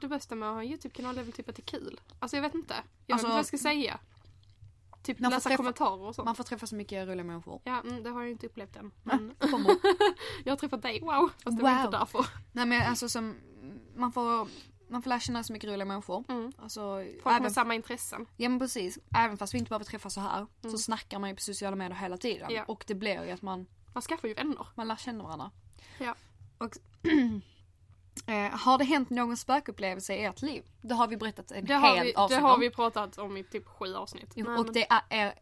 det 0.00 0.08
bästa 0.08 0.34
med 0.34 0.48
att 0.48 0.54
ha 0.54 0.62
en 0.62 0.68
YouTube-kanal 0.68 1.18
är 1.18 1.22
väl 1.22 1.32
typ 1.32 1.48
att 1.48 1.56
det 1.56 1.62
är 1.62 1.78
kul. 1.78 2.00
Alltså 2.18 2.36
jag 2.36 2.42
vet 2.42 2.54
inte. 2.54 2.74
Jag 3.06 3.14
Alltså, 3.14 3.14
vet 3.14 3.18
inte 3.18 3.28
vad 3.28 3.38
jag 3.38 3.46
ska 3.46 3.58
säga. 3.58 3.98
Typ 5.02 5.20
läsa 5.20 5.40
träffa- 5.48 5.56
kommentarer 5.56 6.00
och 6.00 6.14
sånt. 6.14 6.26
Man 6.26 6.34
får 6.34 6.44
träffa 6.44 6.66
så 6.66 6.74
mycket 6.74 7.08
roliga 7.08 7.24
människor. 7.24 7.60
Ja, 7.64 7.80
mm, 7.80 8.02
det 8.02 8.10
har 8.10 8.22
jag 8.22 8.30
inte 8.30 8.46
upplevt 8.46 8.76
än. 8.76 8.90
Men 9.02 9.34
Kommer. 9.38 9.76
jag 10.44 10.52
har 10.52 10.56
träffat 10.56 10.82
dig, 10.82 11.00
wow! 11.00 11.30
Fast 11.44 11.56
det 11.56 11.62
var 11.62 11.70
Wow. 11.76 11.84
inte 11.84 11.98
därför. 11.98 12.26
Nej 12.52 12.66
men 12.66 12.82
alltså 12.88 13.08
som, 13.08 13.34
man 13.96 14.12
får, 14.12 14.48
man 14.88 15.02
får 15.02 15.08
lära 15.08 15.20
känna 15.20 15.42
så 15.44 15.52
mycket 15.52 15.70
roliga 15.70 15.84
människor. 15.84 16.24
Mm. 16.28 16.52
Alltså, 16.58 16.80
Folk 17.22 17.26
även, 17.34 17.42
med 17.42 17.52
samma 17.52 17.74
intressen. 17.74 18.26
ja 18.36 18.48
men 18.48 18.58
precis. 18.58 18.98
Även 19.16 19.36
fast 19.38 19.54
vi 19.54 19.58
inte 19.58 19.68
behöver 19.68 19.84
träffas 19.84 20.14
så 20.14 20.20
här 20.20 20.46
så 20.62 20.78
snackar 20.78 21.18
man 21.18 21.30
ju 21.30 21.36
på 21.36 21.42
sociala 21.42 21.76
medier 21.76 21.98
hela 21.98 22.16
tiden. 22.16 22.50
Ja. 22.52 22.64
Och 22.64 22.84
det 22.86 22.94
blir 22.94 23.24
ju 23.24 23.30
att 23.30 23.42
man 23.42 23.66
Man 23.94 24.02
skaffar 24.02 24.28
ju 24.28 24.34
vänner. 24.34 24.66
Man 24.74 24.88
lär 24.88 24.96
känna 24.96 25.24
varandra. 25.24 25.50
Ja. 25.98 26.14
Och, 26.58 26.70
eh, 28.26 28.50
har 28.58 28.78
det 28.78 28.84
hänt 28.84 29.10
någon 29.10 29.36
spökupplevelse 29.36 30.14
i 30.14 30.24
ert 30.24 30.42
liv? 30.42 30.64
Det 30.82 30.94
har 30.94 31.08
vi 31.08 31.16
berättat 31.16 31.50
en 31.52 31.64
Det 31.64 31.74
har, 31.74 31.94
hel 31.96 32.04
vi, 32.06 32.12
det 32.12 32.18
avsnitt 32.18 32.40
har 32.40 32.54
om. 32.54 32.60
vi 32.60 32.70
pratat 32.70 33.18
om 33.18 33.36
i 33.36 33.44
typ 33.44 33.66
sju 33.68 33.94
avsnitt. 33.94 34.32
Jo, 34.34 34.46
Nej, 34.46 34.58
och 34.58 34.64
men- 34.64 34.72
det 34.74 34.86
är, 34.92 35.02
är, 35.10 35.34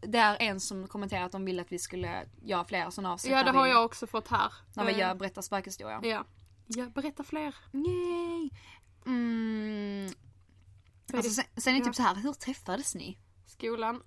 det 0.00 0.18
är 0.18 0.36
en 0.40 0.60
som 0.60 0.88
kommenterar 0.88 1.24
att 1.24 1.32
de 1.32 1.44
vill 1.44 1.60
att 1.60 1.72
vi 1.72 1.78
skulle 1.78 2.26
göra 2.44 2.64
fler 2.64 2.90
sådana 2.90 3.12
avsnitt. 3.12 3.32
ja, 3.32 3.42
det 3.42 3.50
har 3.50 3.64
vi, 3.64 3.70
jag 3.70 3.84
också 3.84 4.06
fått 4.06 4.28
här. 4.28 4.52
När 4.74 4.84
vi 4.84 4.92
Eh, 4.92 4.98
gör 4.98 5.14
berättar 5.14 5.42
spökhistorier. 5.42 6.00
Ja. 6.02 6.24
ja. 6.66 6.86
Berätta 6.94 7.24
fler. 7.24 7.54
Yay! 7.72 8.50
Mm. 9.06 10.10
Alltså, 11.14 11.28
det? 11.28 11.34
sen, 11.34 11.44
sen 11.62 11.74
är 11.74 11.78
det 11.78 11.84
typ 11.84 11.94
så 11.94 12.02
här, 12.02 12.14
hur 12.14 12.32
träffades 12.32 12.94
ni? 12.94 13.18
Skolan. 13.46 14.02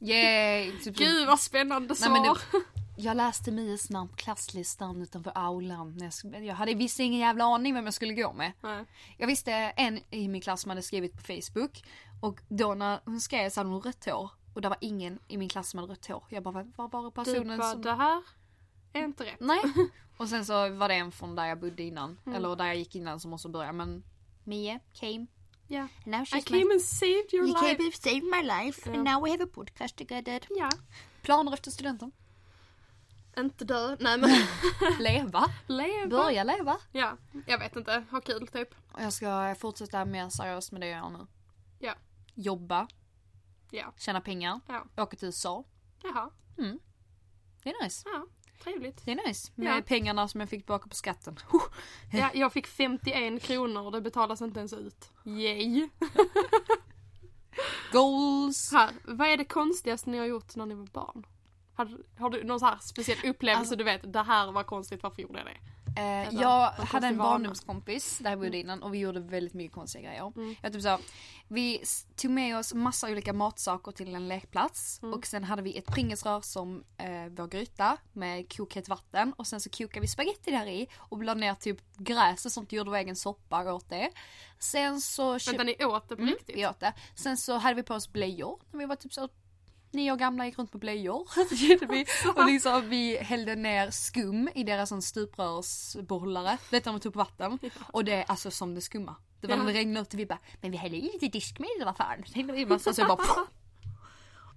Yay! 0.00 0.78
Typ 0.78 0.96
Gud 0.96 1.26
vad 1.26 1.40
spännande 1.40 1.88
Nej, 1.88 1.96
svar. 1.96 2.10
men 2.10 2.22
det- 2.22 2.66
jag 3.00 3.16
läste 3.16 3.50
Mias 3.50 3.90
namn 3.90 4.08
på 4.08 4.16
klasslistan 4.16 5.02
utanför 5.02 5.32
aulan. 5.34 6.10
Jag, 6.42 6.54
hade 6.54 6.74
visst 6.74 7.00
ingen 7.00 7.20
jävla 7.20 7.44
aning 7.44 7.74
vem 7.74 7.84
jag 7.84 7.94
skulle 7.94 8.14
gå 8.14 8.32
med. 8.32 8.52
Nej. 8.60 8.84
Jag 9.16 9.26
visste 9.26 9.52
en 9.52 10.00
i 10.10 10.28
min 10.28 10.40
klass 10.40 10.62
som 10.62 10.68
hade 10.68 10.82
skrivit 10.82 11.12
på 11.12 11.22
Facebook. 11.22 11.84
Och 12.20 12.40
då 12.48 12.74
när 12.74 13.00
hon 13.04 13.20
skrev 13.20 13.50
så 13.50 13.60
hade 13.60 13.70
hon 13.70 13.82
rött 13.82 14.04
hår. 14.04 14.30
Och 14.54 14.60
det 14.60 14.68
var 14.68 14.78
ingen 14.80 15.18
i 15.28 15.36
min 15.36 15.48
klass 15.48 15.70
som 15.70 15.78
hade 15.78 15.92
rött 15.92 16.06
hår. 16.06 16.24
Jag 16.28 16.42
bara, 16.42 16.66
vad 16.76 16.90
var 16.90 17.02
det 17.02 17.08
Du 17.08 17.24
personen 17.24 17.58
bara, 17.58 17.72
som... 17.72 17.82
det 17.82 17.92
här 17.92 18.22
är 18.92 19.04
inte 19.04 19.24
rätt. 19.24 19.40
Nej. 19.40 19.62
Och 20.16 20.28
sen 20.28 20.44
så 20.46 20.68
var 20.68 20.88
det 20.88 20.94
en 20.94 21.12
från 21.12 21.34
där 21.34 21.46
jag 21.46 21.60
bodde 21.60 21.82
innan. 21.82 22.18
Mm. 22.26 22.36
Eller 22.36 22.56
där 22.56 22.66
jag 22.66 22.76
gick 22.76 22.94
innan 22.94 23.20
som 23.20 23.32
också 23.32 23.48
började. 23.48 23.72
Men 23.72 24.04
Mia 24.44 24.80
came. 24.92 25.26
Ja. 25.68 25.80
And 25.80 26.06
now 26.06 26.20
I 26.20 26.24
she's 26.24 26.34
my... 26.34 26.60
came 26.60 26.72
and 26.72 26.82
saved 26.82 27.34
your 27.34 27.46
You 27.46 27.46
life. 27.46 27.74
came 27.74 27.84
and 27.84 27.94
saved 27.94 28.24
my 28.24 28.42
life. 28.42 28.90
Ja. 28.90 28.92
And 28.92 29.04
now 29.04 29.24
we 29.24 29.30
have 29.30 29.44
a 29.44 29.48
podcast 29.52 29.96
together. 29.96 30.40
Ja. 30.50 30.70
Planer 31.22 31.54
efter 31.54 31.70
studenten? 31.70 32.12
Inte 33.38 33.64
dö. 33.64 33.96
Nej 34.00 34.18
men 34.18 34.30
Leva. 34.98 35.50
leva. 35.66 36.08
Börja 36.10 36.44
leva. 36.44 36.76
Ja, 36.92 37.16
jag 37.46 37.58
vet 37.58 37.76
inte. 37.76 38.04
Ha 38.10 38.20
kul 38.20 38.46
typ. 38.48 38.74
Jag 38.98 39.12
ska 39.12 39.54
fortsätta 39.58 40.04
mer 40.04 40.28
seriöst 40.28 40.72
med 40.72 40.80
det 40.80 40.86
jag 40.86 40.98
gör 41.04 41.10
nu. 41.10 41.26
Ja. 41.78 41.94
Jobba, 42.34 42.88
Ja. 43.70 43.92
tjäna 43.98 44.20
pengar, 44.20 44.60
Ja. 44.68 44.84
åka 45.02 45.16
till 45.16 45.26
USA. 45.26 45.64
Jaha. 46.02 46.30
Det 47.62 47.70
är 47.70 47.84
nice. 47.84 48.08
Ja. 48.12 48.26
Trevligt. 48.62 49.04
Det 49.04 49.12
är 49.12 49.26
nice. 49.28 49.52
Med 49.54 49.76
Ja. 49.78 49.82
pengarna 49.86 50.28
som 50.28 50.40
jag 50.40 50.48
fick 50.50 50.60
tillbaka 50.60 50.88
på 50.88 50.94
skatten. 50.94 51.36
Ja, 52.12 52.30
jag 52.34 52.52
fick 52.52 52.66
51 52.66 53.42
kronor 53.42 53.82
och 53.82 53.92
det 53.92 54.00
betalas 54.00 54.42
inte 54.42 54.58
ens 54.60 54.72
ut. 54.72 55.10
Yay! 55.24 55.88
Goals! 57.92 58.72
Här, 58.72 58.90
vad 59.04 59.28
är 59.28 59.36
det 59.36 59.44
konstigaste 59.44 60.10
ni 60.10 60.18
har 60.18 60.26
gjort 60.26 60.56
när 60.56 60.66
ni 60.66 60.74
var 60.74 60.86
barn? 60.86 61.26
Har, 61.78 61.98
har 62.18 62.30
du 62.30 62.44
någon 62.44 62.60
så 62.60 62.66
här 62.66 62.78
speciell 62.82 63.18
upplevelse 63.30 63.58
Alltså- 63.60 63.76
du 63.76 63.84
vet, 63.84 64.12
det 64.12 64.22
här 64.22 64.52
var 64.52 64.62
konstigt, 64.64 65.02
varför 65.02 65.22
gjorde 65.22 65.38
jag 65.38 65.46
det? 65.46 65.56
Eh, 66.00 66.28
Eller, 66.28 66.42
jag 66.42 66.70
hade 66.70 67.06
en 67.06 67.16
barndomskompis 67.18 68.18
där 68.18 68.30
jag 68.30 68.38
bodde 68.38 68.56
innan 68.58 68.82
och 68.82 68.94
vi 68.94 68.98
gjorde 68.98 69.20
väldigt 69.20 69.54
mycket 69.54 69.74
konstiga 69.74 70.08
grejer. 70.08 70.32
Mm. 70.36 70.54
Jag 70.62 70.72
typ 70.72 70.82
så, 70.82 70.98
vi 71.48 71.82
tog 72.16 72.30
med 72.30 72.56
oss 72.58 72.74
massa 72.74 73.10
olika 73.10 73.32
matsaker 73.32 73.92
till 73.92 74.14
en 74.14 74.28
lekplats 74.28 75.00
Mm. 75.02 75.14
och 75.14 75.26
sen 75.26 75.44
hade 75.44 75.62
vi 75.62 75.78
ett 75.78 75.86
pringesrör 75.86 76.40
som 76.40 76.84
eh, 76.98 77.26
vår 77.30 77.46
gryta 77.46 77.96
med 78.12 78.52
kokhett 78.56 78.88
vatten 78.88 79.32
och 79.32 79.46
sen 79.46 79.60
så 79.60 79.70
kokade 79.70 80.00
vi 80.00 80.08
spaghetti 80.08 80.50
där 80.50 80.66
i 80.66 80.88
och 80.98 81.22
la 81.24 81.34
ner 81.34 81.54
typ 81.54 81.78
gräs 81.96 82.46
och 82.46 82.52
sånt 82.52 82.68
och 82.68 82.72
gjorde 82.72 82.90
vår 82.90 82.96
egen 82.96 83.16
soppa 83.16 83.60
och 83.70 83.74
åt 83.76 83.88
det. 83.90 84.10
Sen 84.58 85.00
så 85.00 85.38
Vänta, 85.46 85.62
ni 85.64 85.84
åt 85.84 86.08
det 86.08 86.16
på 86.16 86.22
Mm, 86.22 86.34
riktigt? 86.34 86.56
vi 86.56 86.66
åt 86.66 86.80
det. 86.80 86.92
Sen 87.14 87.36
så 87.36 87.56
hade 87.58 87.74
vi 87.74 87.82
på 87.82 87.94
oss 87.94 88.12
blöjor 88.12 88.60
när 88.70 88.78
vi 88.78 88.86
var 88.86 88.96
typ 88.96 89.12
så 89.12 89.28
nio 89.90 90.12
år 90.12 90.16
gamla, 90.16 90.46
gick 90.46 90.58
runt 90.58 90.72
på 90.72 90.78
blöjor. 90.78 91.28
Och 92.36 92.46
liksom 92.46 92.88
vi 92.88 93.16
hällde 93.16 93.56
ner 93.56 93.90
skum 93.90 94.48
i 94.54 94.64
deras 94.64 94.88
sån 94.88 95.02
stuprörsbehållare. 95.02 96.58
Detta 96.70 96.92
de 96.92 97.00
tog 97.00 97.12
på 97.12 97.18
vatten. 97.18 97.58
Och 97.92 98.04
det 98.04 98.12
är 98.12 98.24
alltså 98.28 98.50
som 98.50 98.74
det 98.74 98.80
skumma. 98.80 99.16
Det 99.40 99.46
var 99.46 99.56
när 99.56 99.64
det 99.66 99.72
regnade 99.72 100.00
ut 100.02 100.14
och 100.14 100.20
vi 100.20 100.26
bara, 100.26 100.38
men 100.60 100.70
vi 100.70 100.76
hällde 100.76 100.96
i 100.96 101.00
lite 101.00 101.28
diskmedel 101.28 101.84
vad 101.84 101.96
fan. 101.96 102.24
Så 102.26 102.34
hällde 102.34 102.52
vi 102.52 102.66
massa 102.66 102.92
så 102.94 103.00
jag 103.00 103.08
bara! 103.08 103.46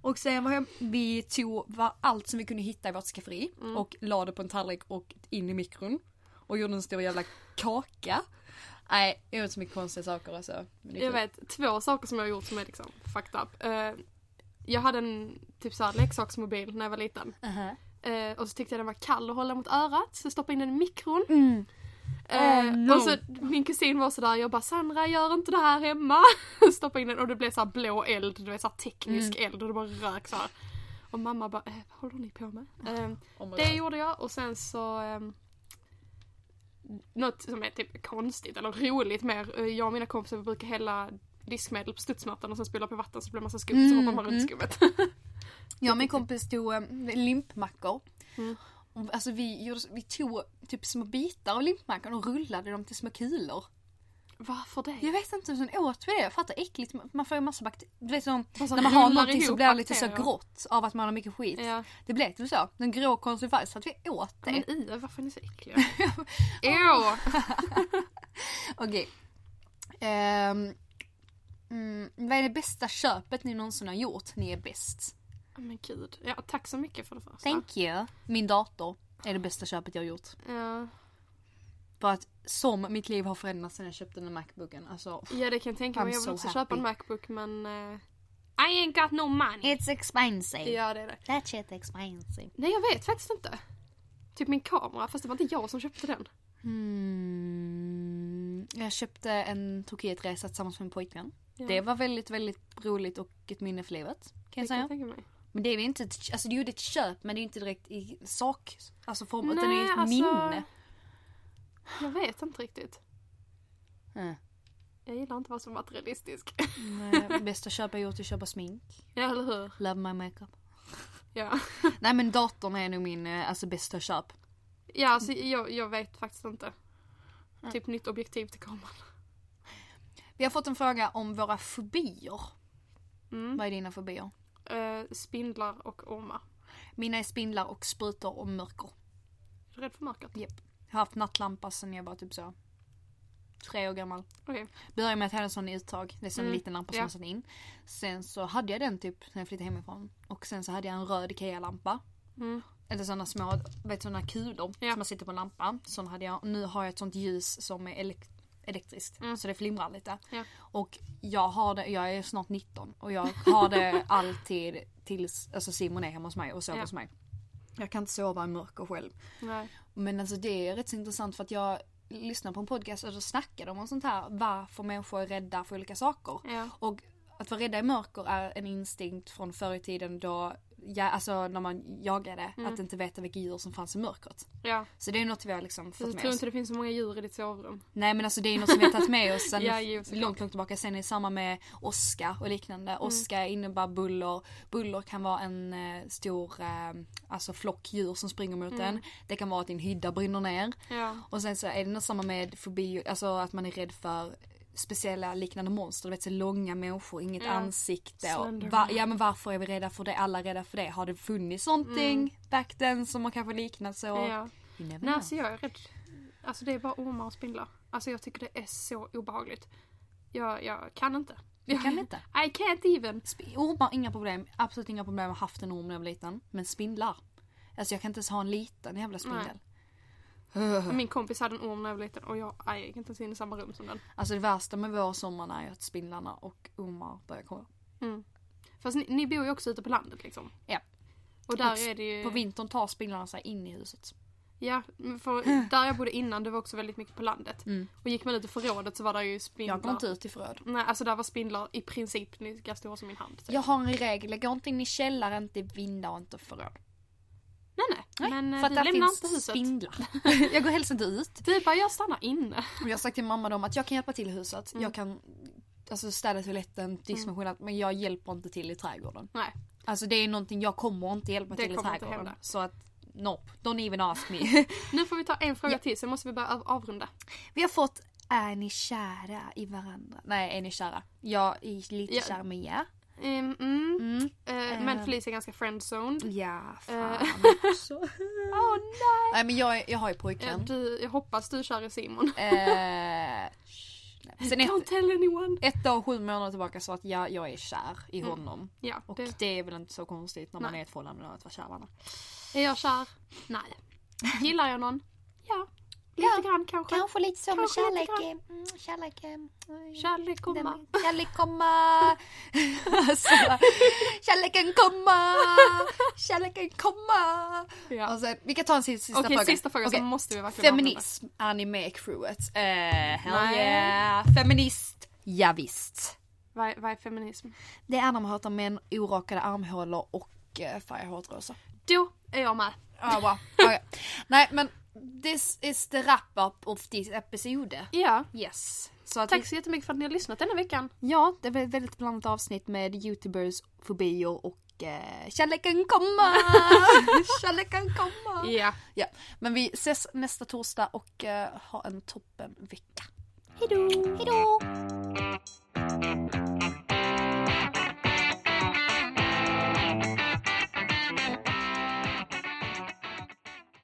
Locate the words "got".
89.02-89.10